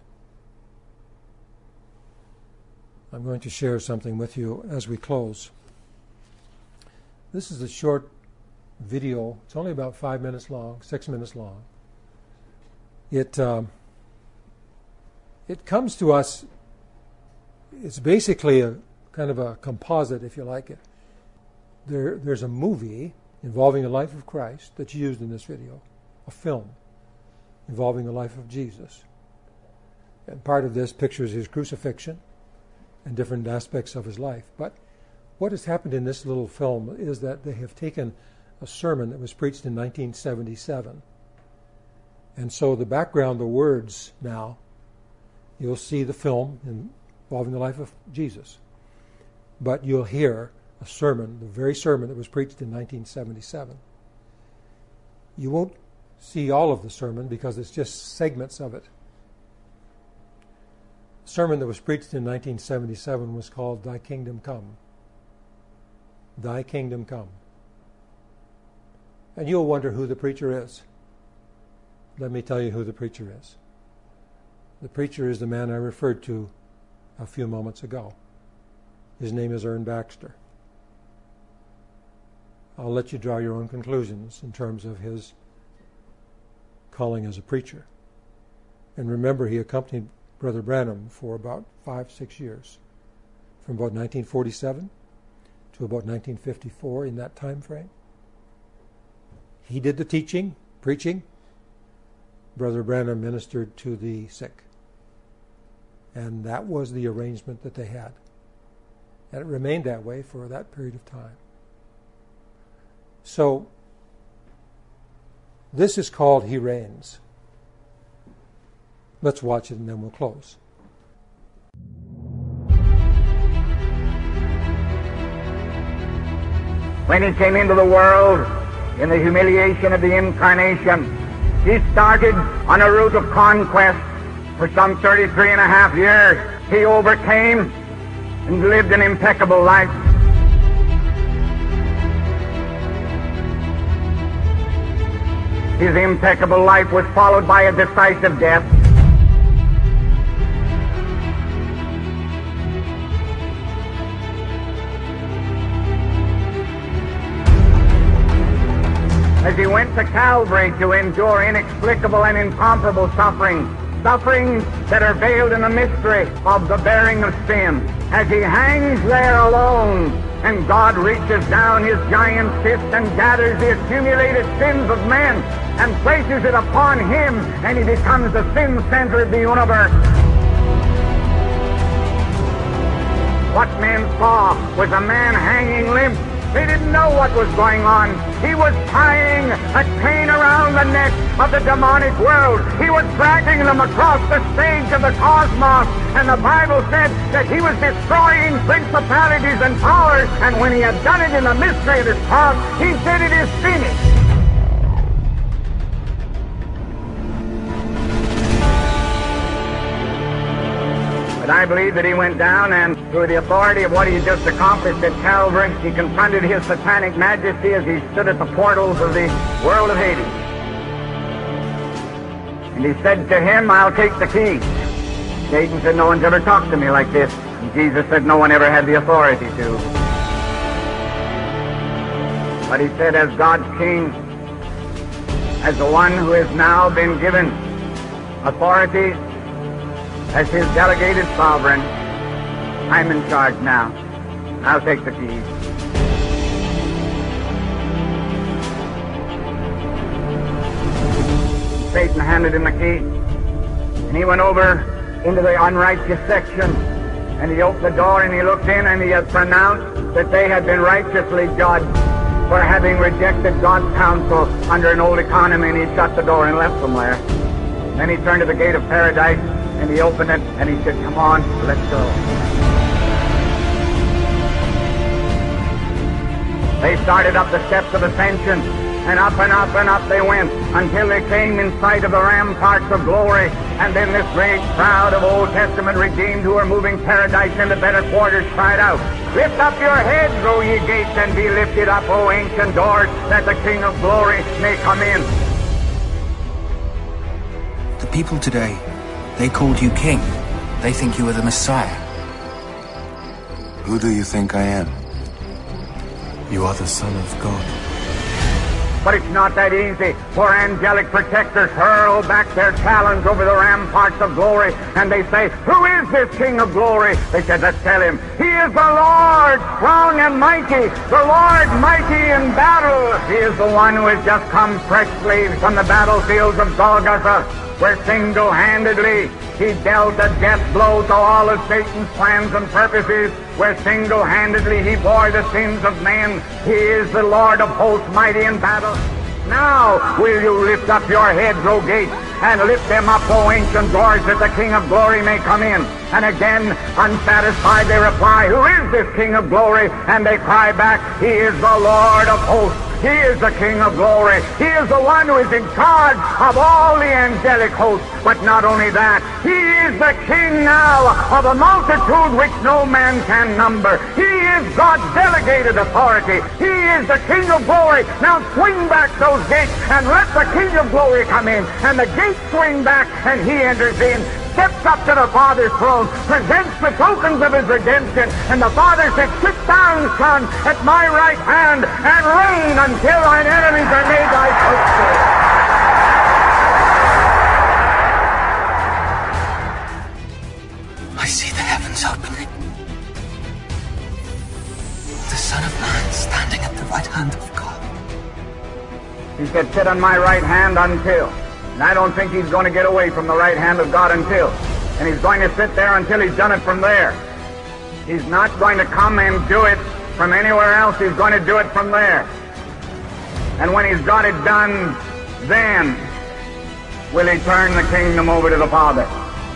I'm 3.14 3.24
going 3.24 3.40
to 3.42 3.50
share 3.50 3.80
something 3.80 4.18
with 4.18 4.36
you 4.36 4.66
as 4.70 4.88
we 4.88 4.98
close. 4.98 5.52
This 7.32 7.52
is 7.52 7.62
a 7.62 7.68
short 7.68 8.10
video. 8.80 9.38
It's 9.46 9.56
only 9.56 9.72
about 9.72 9.96
five 9.96 10.22
minutes 10.22 10.50
long, 10.50 10.82
six 10.82 11.08
minutes 11.08 11.36
long. 11.36 11.64
It 13.12 13.40
um, 13.40 13.70
it 15.48 15.66
comes 15.66 15.96
to 15.98 16.14
us. 16.14 16.46
It's 17.84 18.00
basically 18.00 18.62
a 18.62 18.76
kind 19.12 19.30
of 19.30 19.40
a 19.40 19.56
composite, 19.56 20.24
if 20.24 20.38
you 20.38 20.44
like 20.44 20.70
it. 20.70 20.80
There, 21.86 22.18
there's 22.18 22.44
a 22.44 22.48
movie 22.48 23.14
involving 23.44 23.84
the 23.84 23.90
life 23.90 24.14
of 24.14 24.26
Christ 24.26 24.72
that's 24.78 24.96
used 24.96 25.22
in 25.22 25.30
this 25.30 25.44
video, 25.44 25.82
a 26.28 26.32
film 26.32 26.70
involving 27.68 28.06
the 28.06 28.12
life 28.12 28.38
of 28.38 28.48
Jesus. 28.48 29.04
And 30.28 30.44
part 30.44 30.66
of 30.66 30.74
this 30.74 30.94
pictures 30.94 31.32
his 31.32 31.48
crucifixion 31.48 32.20
and 33.06 33.16
different 33.16 33.48
aspects 33.48 33.96
of 33.96 34.06
his 34.06 34.18
life. 34.18 34.46
But 34.58 34.78
what 35.38 35.52
has 35.52 35.66
happened 35.66 35.94
in 35.94 36.06
this 36.06 36.26
little 36.26 36.48
film 36.48 36.96
is 36.98 37.20
that 37.20 37.44
they 37.44 37.54
have 37.54 37.76
taken 37.76 38.14
a 38.64 38.68
sermon 38.68 39.10
that 39.10 39.20
was 39.20 39.34
preached 39.34 39.66
in 39.66 39.76
1977. 39.76 41.02
And 42.36 42.52
so 42.52 42.76
the 42.76 42.86
background, 42.86 43.40
the 43.40 43.46
words 43.46 44.14
now, 44.22 44.58
you'll 45.60 45.76
see 45.76 46.04
the 46.04 46.14
film 46.14 46.60
involving 47.30 47.54
the 47.54 47.60
life 47.60 47.80
of 47.80 47.92
Jesus. 48.12 48.58
But 49.62 49.84
you'll 49.84 50.06
hear 50.06 50.52
a 50.82 50.86
sermon, 50.86 51.40
the 51.40 51.46
very 51.46 51.76
sermon 51.76 52.10
that 52.10 52.18
was 52.18 52.28
preached 52.28 52.62
in 52.62 52.72
1977. 52.72 53.78
You 55.38 55.52
won't 55.52 55.74
see 56.20 56.50
all 56.50 56.72
of 56.72 56.82
the 56.82 56.90
sermon 56.90 57.28
because 57.28 57.58
it's 57.58 57.72
just 57.72 58.16
segments 58.16 58.60
of 58.60 58.74
it. 58.74 58.86
The 61.26 61.30
sermon 61.30 61.60
that 61.60 61.68
was 61.68 61.80
preached 61.80 62.14
in 62.14 62.24
1977 62.26 63.36
was 63.36 63.50
called 63.50 63.84
Thy 63.84 63.98
Kingdom 63.98 64.40
Come. 64.44 64.78
Thy 66.38 66.64
kingdom 66.64 67.06
come. 67.06 67.30
And 69.36 69.50
you'll 69.50 69.66
wonder 69.66 69.92
who 69.92 70.06
the 70.06 70.16
preacher 70.16 70.64
is. 70.64 70.84
Let 72.20 72.32
me 72.32 72.42
tell 72.42 72.62
you 72.62 72.72
who 72.72 72.84
the 72.84 72.94
preacher 72.94 73.34
is. 73.40 73.56
The 74.82 74.90
preacher 74.90 75.30
is 75.30 75.40
the 75.40 75.48
man 75.48 75.72
I 75.72 75.76
referred 75.76 76.22
to 76.24 76.50
a 77.18 77.26
few 77.26 77.48
moments 77.48 77.84
ago. 77.84 78.14
His 79.20 79.32
name 79.32 79.54
is 79.54 79.66
Ern 79.66 79.84
Baxter. 79.84 80.36
I'll 82.78 82.92
let 82.92 83.12
you 83.12 83.20
draw 83.20 83.38
your 83.38 83.54
own 83.54 83.68
conclusions 83.68 84.42
in 84.44 84.52
terms 84.52 84.86
of 84.86 85.00
his 85.00 85.34
calling 86.92 87.26
as 87.26 87.38
a 87.38 87.42
preacher. 87.42 87.86
And 88.98 89.10
remember, 89.10 89.48
he 89.48 89.58
accompanied 89.58 90.08
Brother 90.40 90.62
Branham 90.62 91.08
for 91.10 91.36
about 91.36 91.66
five, 91.84 92.12
six 92.12 92.40
years, 92.40 92.78
from 93.62 93.76
about 93.76 93.94
1947 93.94 94.90
to 95.74 95.86
about 95.86 96.06
1954 96.06 97.06
in 97.06 97.16
that 97.16 97.36
time 97.36 97.62
frame. 97.62 97.90
He 99.64 99.80
did 99.80 99.98
the 99.98 100.06
teaching, 100.06 100.56
preaching. 100.82 101.24
Brother 102.56 102.84
Branham 102.84 103.22
ministered 103.22 103.76
to 103.78 103.96
the 103.96 104.28
sick. 104.28 104.64
And 106.14 106.44
that 106.44 106.66
was 106.66 106.92
the 106.92 107.08
arrangement 107.08 107.64
that 107.64 107.74
they 107.74 107.88
had. 107.88 108.12
And 109.32 109.42
it 109.42 109.48
remained 109.48 109.86
that 109.86 110.04
way 110.04 110.22
for 110.22 110.48
that 110.48 110.72
period 110.72 110.94
of 110.94 111.06
time. 111.06 111.38
So, 113.24 113.68
this 115.72 115.98
is 115.98 116.10
called 116.10 116.46
He 116.46 116.58
Reigns. 116.58 117.20
Let's 119.24 119.42
watch 119.42 119.72
it 119.72 119.78
and 119.78 119.90
then 119.90 120.02
we'll 120.02 120.12
close. 120.12 120.58
When 127.08 127.24
he 127.24 127.34
came 127.34 127.56
into 127.56 127.74
the 127.74 127.86
world 127.86 128.46
in 129.00 129.10
the 129.10 129.18
humiliation 129.18 129.94
of 129.94 130.02
the 130.02 130.16
incarnation, 130.16 131.06
he 131.66 131.80
started 131.92 132.36
on 132.68 132.82
a 132.82 132.92
route 132.92 133.16
of 133.16 133.30
conquest 133.32 134.00
for 134.58 134.70
some 134.74 135.02
33 135.02 135.52
and 135.52 135.62
a 135.62 135.66
half 135.66 135.96
years. 135.96 136.38
He 136.70 136.86
overcame 136.86 137.72
and 138.48 138.70
lived 138.70 138.92
an 138.92 139.02
impeccable 139.02 139.64
life. 139.64 139.90
His 145.80 145.96
impeccable 145.96 146.64
life 146.64 146.92
was 146.92 147.06
followed 147.16 147.48
by 147.48 147.64
a 147.64 147.72
decisive 147.72 148.40
death. 148.40 148.93
As 159.54 159.60
he 159.60 159.68
went 159.68 159.94
to 159.94 160.04
Calvary 160.04 160.72
to 160.80 160.94
endure 160.94 161.44
inexplicable 161.44 162.26
and 162.26 162.36
incomparable 162.36 163.08
suffering, 163.12 163.70
sufferings 164.02 164.64
that 164.90 165.04
are 165.04 165.14
veiled 165.14 165.52
in 165.52 165.62
the 165.62 165.70
mystery 165.70 166.28
of 166.44 166.68
the 166.68 166.78
bearing 166.78 167.24
of 167.24 167.36
sin. 167.46 167.88
As 168.10 168.28
he 168.30 168.40
hangs 168.40 169.00
there 169.04 169.38
alone, 169.38 170.10
and 170.42 170.68
God 170.68 170.98
reaches 170.98 171.48
down 171.52 171.84
his 171.84 172.00
giant 172.10 172.50
fist 172.64 172.82
and 172.96 173.06
gathers 173.16 173.60
the 173.60 173.80
accumulated 173.80 174.46
sins 174.58 174.90
of 174.90 174.98
men 175.06 175.36
and 175.78 175.94
places 176.02 176.44
it 176.46 176.56
upon 176.56 176.98
him, 176.98 177.38
and 177.64 177.78
he 177.78 177.84
becomes 177.84 178.34
the 178.34 178.42
sin 178.56 178.84
center 178.90 179.22
of 179.22 179.30
the 179.30 179.38
universe. 179.38 179.92
What 183.54 183.70
men 183.80 184.02
saw 184.18 184.58
was 184.76 184.92
a 184.92 185.02
man 185.02 185.36
hanging 185.36 185.94
limp. 185.94 186.33
They 186.54 186.68
didn't 186.68 186.92
know 186.92 187.10
what 187.10 187.34
was 187.34 187.50
going 187.56 187.82
on. 187.82 188.14
He 188.46 188.54
was 188.54 188.76
tying 188.94 189.50
a 189.50 189.84
chain 190.06 190.30
around 190.30 190.74
the 190.74 190.86
neck 190.86 191.12
of 191.40 191.50
the 191.50 191.58
demonic 191.60 192.14
world. 192.20 192.62
He 192.78 192.92
was 192.92 193.06
dragging 193.16 193.66
them 193.66 193.82
across 193.82 194.22
the 194.30 194.38
stage 194.54 194.86
of 194.94 195.02
the 195.02 195.18
cosmos. 195.18 195.88
And 196.14 196.30
the 196.30 196.38
Bible 196.38 196.86
said 196.94 197.10
that 197.34 197.50
he 197.50 197.60
was 197.60 197.74
destroying 197.82 198.54
principalities 198.70 199.60
and 199.66 199.74
powers. 199.82 200.30
And 200.46 200.60
when 200.62 200.74
he 200.74 200.82
had 200.82 200.94
done 201.04 201.22
it 201.22 201.36
in 201.36 201.44
the 201.44 201.56
mystery 201.56 202.02
of 202.02 202.06
his 202.06 202.22
cross, 202.30 202.54
he 202.78 202.94
said, 203.02 203.26
It 203.26 203.34
is 203.34 203.50
finished. 203.66 204.13
But 211.44 211.50
I 211.50 211.66
believe 211.66 211.94
that 211.96 212.06
he 212.06 212.14
went 212.14 212.38
down 212.38 212.72
and 212.72 212.96
through 213.12 213.28
the 213.28 213.36
authority 213.36 213.84
of 213.84 213.92
what 213.92 214.08
he 214.08 214.20
just 214.20 214.48
accomplished 214.48 215.04
at 215.04 215.12
Calvary, 215.22 215.76
he 215.82 215.94
confronted 215.94 216.42
his 216.42 216.64
satanic 216.66 217.18
majesty 217.18 217.74
as 217.74 217.84
he 217.84 218.00
stood 218.14 218.30
at 218.30 218.40
the 218.40 218.46
portals 218.56 219.02
of 219.02 219.14
the 219.14 219.28
world 219.62 219.90
of 219.90 219.98
Hades. 219.98 220.24
And 222.78 222.86
he 222.86 222.94
said 223.04 223.28
to 223.28 223.42
him, 223.42 223.70
I'll 223.70 223.92
take 223.92 224.18
the 224.20 224.28
keys. 224.28 224.64
Satan 225.50 225.82
said, 225.82 225.98
no 225.98 226.06
one's 226.06 226.24
ever 226.24 226.40
talked 226.40 226.72
to 226.72 226.78
me 226.78 226.90
like 226.90 227.12
this. 227.12 227.30
And 227.34 227.74
Jesus 227.74 228.08
said, 228.08 228.26
no 228.26 228.38
one 228.38 228.54
ever 228.54 228.70
had 228.70 228.86
the 228.86 228.94
authority 228.94 229.48
to. 229.58 229.78
But 232.70 232.80
he 232.80 232.88
said, 232.96 233.16
as 233.16 233.38
God's 233.38 233.68
king, 233.78 234.14
as 235.62 235.78
the 235.78 235.92
one 235.92 236.14
who 236.14 236.32
has 236.32 236.50
now 236.56 236.90
been 236.90 237.20
given 237.20 237.48
authority 238.46 239.12
as 240.34 240.50
his 240.50 240.66
delegated 240.74 241.26
sovereign, 241.36 241.80
I'm 242.90 243.12
in 243.12 243.22
charge 243.30 243.56
now. 243.62 243.94
I'll 244.64 244.82
take 244.82 245.06
the 245.06 245.12
keys. 245.12 245.44
Satan 251.94 252.20
handed 252.20 252.56
him 252.56 252.64
the 252.64 252.72
key, 252.72 252.98
and 254.08 254.18
he 254.18 254.26
went 254.26 254.42
over 254.42 254.82
into 255.24 255.44
the 255.44 255.64
unrighteous 255.64 256.20
section, 256.28 256.76
and 257.40 257.52
he 257.52 257.62
opened 257.62 257.86
the 257.86 257.90
door 257.92 258.24
and 258.24 258.34
he 258.34 258.42
looked 258.42 258.66
in 258.66 258.88
and 258.88 259.04
he 259.04 259.10
had 259.10 259.30
pronounced 259.30 260.16
that 260.16 260.32
they 260.32 260.50
had 260.50 260.66
been 260.66 260.80
righteously 260.80 261.46
judged 261.58 261.86
for 262.50 262.60
having 262.60 262.98
rejected 262.98 263.62
God's 263.62 263.96
counsel 263.96 264.46
under 264.72 264.90
an 264.92 265.00
old 265.00 265.20
economy, 265.20 265.70
and 265.70 265.78
he 265.78 265.96
shut 265.96 266.16
the 266.16 266.24
door 266.24 266.48
and 266.48 266.58
left 266.58 266.82
them 266.82 266.96
there. 266.96 267.18
Then 267.98 268.10
he 268.10 268.18
turned 268.18 268.40
to 268.40 268.48
the 268.48 268.56
gate 268.56 268.74
of 268.74 268.82
paradise 268.84 269.38
and 269.84 269.92
he 269.92 270.00
opened 270.00 270.32
it 270.32 270.40
and 270.60 270.70
he 270.70 270.78
said, 270.84 270.96
Come 271.04 271.16
on, 271.16 271.42
let's 271.68 271.82
go. 271.92 272.00
They 276.82 276.96
started 277.04 277.36
up 277.36 277.52
the 277.52 277.66
steps 277.68 277.94
of 277.94 278.04
ascension, 278.04 278.60
and 279.08 279.20
up 279.20 279.38
and 279.40 279.52
up 279.52 279.76
and 279.76 279.90
up 279.90 280.08
they 280.08 280.22
went 280.22 280.50
until 280.74 281.10
they 281.10 281.20
came 281.28 281.60
in 281.60 281.70
sight 281.82 282.06
of 282.06 282.12
the 282.12 282.22
ramparts 282.22 282.90
of 282.92 283.04
glory. 283.04 283.50
And 283.84 283.94
then 283.94 284.14
this 284.14 284.26
great 284.34 284.62
crowd 284.76 285.14
of 285.14 285.24
Old 285.24 285.50
Testament 285.50 285.98
redeemed 285.98 286.44
who 286.44 286.54
are 286.54 286.66
moving 286.66 286.98
paradise 287.04 287.52
into 287.60 287.76
better 287.76 288.10
quarters 288.10 288.50
cried 288.54 288.80
out, 288.80 289.00
Lift 289.36 289.60
up 289.60 289.78
your 289.82 289.96
heads, 289.96 290.34
O 290.46 290.62
ye 290.62 290.80
gates, 290.88 291.18
and 291.18 291.36
be 291.36 291.50
lifted 291.50 291.90
up, 291.90 292.08
O 292.08 292.32
ancient 292.32 292.74
doors, 292.76 293.08
that 293.28 293.44
the 293.46 293.56
King 293.68 293.84
of 293.84 294.00
glory 294.00 294.40
may 294.62 294.78
come 294.78 295.02
in. 295.02 295.22
The 298.00 298.08
people 298.12 298.40
today, 298.40 298.78
they 299.38 299.50
called 299.50 299.82
you 299.82 299.90
king. 299.92 300.20
They 300.82 300.94
think 300.94 301.18
you 301.18 301.28
are 301.30 301.34
the 301.34 301.44
Messiah. 301.44 301.96
Who 303.84 304.00
do 304.00 304.10
you 304.10 304.24
think 304.24 304.56
I 304.56 304.64
am? 304.64 304.88
You 306.52 306.66
are 306.66 306.74
the 306.74 306.88
Son 306.88 307.16
of 307.16 307.40
God. 307.42 307.84
But 309.04 309.16
it's 309.16 309.28
not 309.36 309.54
that 309.56 309.74
easy, 309.74 310.16
for 310.32 310.56
angelic 310.56 311.08
protectors 311.08 311.70
hurl 311.72 312.22
back 312.24 312.48
their 312.56 312.72
talons 312.72 313.26
over 313.26 313.44
the 313.44 313.52
ramparts 313.54 314.22
of 314.22 314.34
glory, 314.36 314.74
and 314.96 315.12
they 315.12 315.24
say, 315.28 315.50
Who 315.68 315.84
is 315.84 316.10
this 316.10 316.34
King 316.38 316.62
of 316.62 316.72
glory? 316.72 317.16
They 317.34 317.42
said, 317.42 317.60
Let's 317.60 317.82
tell 317.84 318.00
him. 318.00 318.18
He 318.38 318.48
is 318.48 318.72
the 318.72 318.90
Lord, 318.96 319.60
strong 319.76 320.24
and 320.24 320.40
mighty, 320.40 320.88
the 321.12 321.20
Lord 321.20 321.68
mighty 321.84 322.32
in 322.32 322.56
battle. 322.56 323.20
He 323.28 323.44
is 323.44 323.58
the 323.58 323.68
one 323.68 323.96
who 323.98 324.08
has 324.08 324.24
just 324.24 324.50
come 324.52 324.80
freshly 324.88 325.54
from 325.60 325.76
the 325.76 325.84
battlefields 325.84 326.58
of 326.60 326.72
Golgotha, 326.78 327.44
where 327.80 328.02
single-handedly 328.06 329.30
he 329.58 329.74
dealt 329.84 330.16
a 330.16 330.30
death 330.42 330.62
blow 330.74 331.06
to 331.06 331.14
all 331.14 331.50
of 331.50 331.60
Satan's 331.68 332.10
plans 332.12 332.54
and 332.54 332.66
purposes, 332.68 333.32
where 333.58 333.78
single-handedly 333.84 334.82
he 334.84 334.96
bore 334.96 335.30
the 335.32 335.50
sins 335.52 335.84
of 335.86 336.02
men. 336.02 336.42
He 336.66 336.72
is 336.72 337.12
the 337.12 337.24
Lord 337.24 337.62
of 337.62 337.70
hosts, 337.70 338.08
mighty 338.14 338.46
in 338.46 338.60
battle. 338.60 338.96
Now 339.48 340.20
will 340.20 340.42
you 340.42 340.66
lift 340.66 340.90
up 340.90 341.08
your 341.10 341.34
heads, 341.34 341.60
O 341.66 341.86
gates, 341.86 342.12
and 342.42 342.62
lift 342.62 342.88
them 342.90 343.10
up, 343.10 343.22
O 343.30 343.52
ancient 343.52 343.92
doors, 343.92 344.26
that 344.26 344.40
the 344.40 344.50
King 344.56 344.74
of 344.74 344.88
glory 344.88 345.22
may 345.22 345.38
come 345.38 345.62
in. 345.62 345.82
And 346.16 346.26
again, 346.26 346.76
unsatisfied, 346.98 347.88
they 347.88 348.00
reply, 348.00 348.48
Who 348.48 348.64
is 348.66 348.92
this 348.92 349.16
King 349.16 349.36
of 349.36 349.50
glory? 349.50 349.90
And 350.08 350.26
they 350.26 350.38
cry 350.38 350.72
back, 350.72 351.00
He 351.20 351.28
is 351.28 351.54
the 351.56 351.78
Lord 351.78 352.28
of 352.28 352.40
hosts. 352.40 352.93
He 353.04 353.10
is 353.10 353.38
the 353.42 353.52
King 353.60 353.82
of 353.82 353.96
glory. 353.96 354.40
He 354.58 354.64
is 354.64 354.88
the 354.88 355.04
one 355.04 355.28
who 355.28 355.36
is 355.36 355.52
in 355.52 355.68
charge 355.76 356.16
of 356.40 356.56
all 356.56 356.96
the 356.96 357.12
angelic 357.12 357.72
hosts. 357.72 358.08
But 358.24 358.42
not 358.44 358.64
only 358.64 358.92
that, 358.92 359.20
He 359.44 359.52
is 359.52 360.00
the 360.00 360.16
king 360.24 360.64
now 360.64 361.12
of 361.28 361.44
a 361.44 361.54
multitude 361.54 362.32
which 362.40 362.56
no 362.64 362.86
man 362.86 363.20
can 363.28 363.58
number. 363.58 364.00
He 364.16 364.24
is 364.24 364.64
God's 364.80 365.04
delegated 365.14 365.76
authority. 365.76 366.40
He 366.64 366.72
is 366.96 367.04
the 367.12 367.20
king 367.28 367.44
of 367.52 367.66
glory. 367.66 368.04
Now 368.24 368.40
swing 368.56 368.88
back 368.88 369.12
those 369.20 369.44
gates 369.52 369.76
and 369.92 370.08
let 370.08 370.32
the 370.32 370.48
king 370.56 370.72
of 370.80 370.90
glory 370.90 371.26
come 371.26 371.50
in. 371.50 371.66
And 371.84 372.00
the 372.00 372.08
gates 372.16 372.40
swing 372.52 372.86
back 372.86 373.12
and 373.28 373.44
he 373.44 373.60
enters 373.60 374.00
in 374.00 374.24
steps 374.54 374.86
up 374.86 375.00
to 375.06 375.14
the 375.18 375.28
Father's 375.34 375.74
throne, 375.82 376.08
presents 376.30 376.78
the 376.80 376.92
tokens 376.96 377.42
of 377.42 377.54
his 377.54 377.66
redemption, 377.66 378.30
and 378.54 378.62
the 378.62 378.70
Father 378.72 379.10
said, 379.18 379.30
Sit 379.42 379.58
down, 379.68 380.06
son, 380.18 380.46
at 380.66 380.78
my 380.86 381.10
right 381.10 381.38
hand, 381.38 381.86
and 381.86 382.24
reign 382.24 382.78
until 382.78 383.20
thine 383.22 383.50
enemies 383.50 383.90
are 383.90 384.06
made 384.08 384.30
thy 384.30 384.50
footstool. 384.62 385.44
I 391.18 391.26
see 391.26 391.50
the 391.50 391.66
heavens 391.66 392.04
opening. 392.06 392.50
The 395.30 395.40
Son 395.50 395.64
of 395.64 395.74
Man 395.82 396.12
standing 396.14 396.62
at 396.62 396.76
the 396.78 396.86
right 396.86 397.08
hand 397.08 397.34
of 397.34 397.56
God. 397.56 397.82
He 399.40 399.46
said, 399.48 399.74
Sit 399.74 399.88
on 399.88 400.00
my 400.00 400.18
right 400.18 400.44
hand 400.44 400.78
until. 400.78 401.43
And 401.74 401.82
I 401.82 401.94
don't 401.94 402.14
think 402.14 402.32
he's 402.32 402.50
going 402.50 402.66
to 402.66 402.72
get 402.72 402.86
away 402.86 403.10
from 403.10 403.26
the 403.26 403.36
right 403.36 403.58
hand 403.58 403.80
of 403.80 403.92
God 403.92 404.12
until. 404.12 404.50
And 405.00 405.08
he's 405.08 405.20
going 405.22 405.42
to 405.42 405.54
sit 405.56 405.76
there 405.76 405.98
until 405.98 406.20
he's 406.20 406.36
done 406.38 406.52
it 406.52 406.60
from 406.60 406.82
there. 406.82 407.12
He's 408.06 408.26
not 408.26 408.58
going 408.60 408.78
to 408.78 408.86
come 408.86 409.18
and 409.18 409.48
do 409.48 409.66
it 409.66 409.78
from 410.16 410.34
anywhere 410.34 410.76
else. 410.76 410.98
He's 411.00 411.14
going 411.14 411.34
to 411.34 411.44
do 411.44 411.58
it 411.58 411.68
from 411.72 411.90
there. 411.90 412.28
And 413.60 413.74
when 413.74 413.86
he's 413.86 414.06
got 414.06 414.26
it 414.26 414.34
done, 414.44 414.96
then 415.48 415.98
will 417.12 417.28
he 417.28 417.40
turn 417.40 417.74
the 417.76 417.90
kingdom 417.90 418.30
over 418.30 418.52
to 418.52 418.58
the 418.58 418.68
Father. 418.68 419.08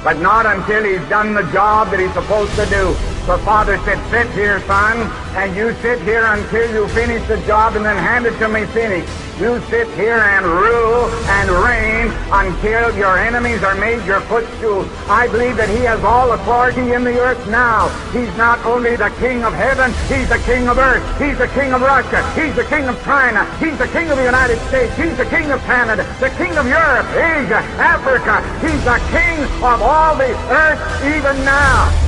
But 0.04 0.20
not 0.20 0.46
until 0.46 0.84
he's 0.84 1.08
done 1.10 1.34
the 1.34 1.44
job 1.52 1.92
that 1.92 2.00
he's 2.00 2.14
supposed 2.14 2.56
to 2.56 2.66
do. 2.66 2.94
The 3.28 3.38
Father 3.44 3.78
said, 3.80 4.00
sit 4.10 4.32
here, 4.34 4.60
son, 4.62 4.98
and 5.36 5.56
you 5.56 5.74
sit 5.82 6.02
here 6.02 6.26
until 6.26 6.74
you 6.74 6.88
finish 6.90 7.28
the 7.28 7.38
job 7.46 7.76
and 7.76 7.86
then 7.86 7.98
hand 7.98 8.26
it 8.26 8.38
to 8.40 8.48
me 8.48 8.66
finished. 8.68 9.27
You 9.40 9.62
sit 9.70 9.88
here 9.94 10.18
and 10.18 10.44
rule 10.48 11.06
and 11.30 11.48
reign 11.62 12.10
until 12.34 12.98
your 12.98 13.20
enemies 13.20 13.62
are 13.62 13.76
made 13.76 14.04
your 14.04 14.20
footstool. 14.22 14.82
I 15.08 15.28
believe 15.28 15.58
that 15.58 15.70
he 15.70 15.86
has 15.86 16.04
all 16.04 16.32
authority 16.32 16.94
in 16.94 17.04
the 17.04 17.20
earth 17.20 17.48
now. 17.48 17.90
He's 18.10 18.36
not 18.36 18.58
only 18.66 18.96
the 18.96 19.14
king 19.20 19.44
of 19.44 19.54
heaven, 19.54 19.94
he's 20.10 20.28
the 20.28 20.40
king 20.40 20.68
of 20.68 20.80
earth. 20.80 21.06
He's 21.22 21.38
the 21.38 21.50
king 21.50 21.72
of 21.72 21.82
Russia. 21.82 22.26
He's 22.34 22.56
the 22.56 22.66
king 22.66 22.90
of 22.90 22.98
China. 23.04 23.46
He's 23.60 23.78
the 23.78 23.88
king 23.90 24.10
of 24.10 24.18
the 24.18 24.26
United 24.26 24.58
States. 24.70 24.96
He's 24.98 25.16
the 25.16 25.30
king 25.30 25.52
of 25.52 25.62
Canada. 25.70 26.02
The 26.20 26.32
king 26.32 26.58
of 26.58 26.66
Europe, 26.66 27.06
Asia, 27.14 27.62
Africa. 27.78 28.42
He's 28.66 28.84
the 28.90 28.98
king 29.14 29.38
of 29.62 29.86
all 29.86 30.18
the 30.18 30.34
earth 30.50 30.82
even 31.06 31.38
now. 31.46 32.07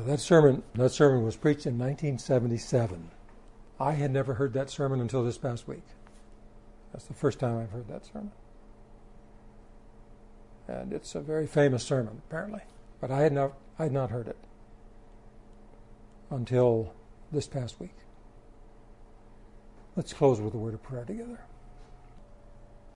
Now 0.00 0.06
that 0.06 0.20
sermon, 0.20 0.62
that 0.76 0.92
sermon 0.92 1.26
was 1.26 1.36
preached 1.36 1.66
in 1.66 1.74
1977. 1.74 3.10
I 3.78 3.92
had 3.92 4.10
never 4.10 4.32
heard 4.32 4.54
that 4.54 4.70
sermon 4.70 4.98
until 4.98 5.22
this 5.22 5.36
past 5.36 5.68
week. 5.68 5.84
That's 6.90 7.04
the 7.04 7.12
first 7.12 7.38
time 7.38 7.58
I've 7.58 7.70
heard 7.70 7.86
that 7.88 8.06
sermon. 8.06 8.32
And 10.66 10.94
it's 10.94 11.14
a 11.14 11.20
very 11.20 11.46
famous 11.46 11.84
sermon, 11.84 12.22
apparently. 12.26 12.62
But 12.98 13.10
I 13.10 13.20
had 13.20 13.34
not, 13.34 13.52
I 13.78 13.82
had 13.82 13.92
not 13.92 14.08
heard 14.08 14.26
it 14.26 14.38
until 16.30 16.94
this 17.30 17.46
past 17.46 17.78
week. 17.78 17.96
Let's 19.96 20.14
close 20.14 20.40
with 20.40 20.54
a 20.54 20.58
word 20.58 20.72
of 20.72 20.82
prayer 20.82 21.04
together. 21.04 21.40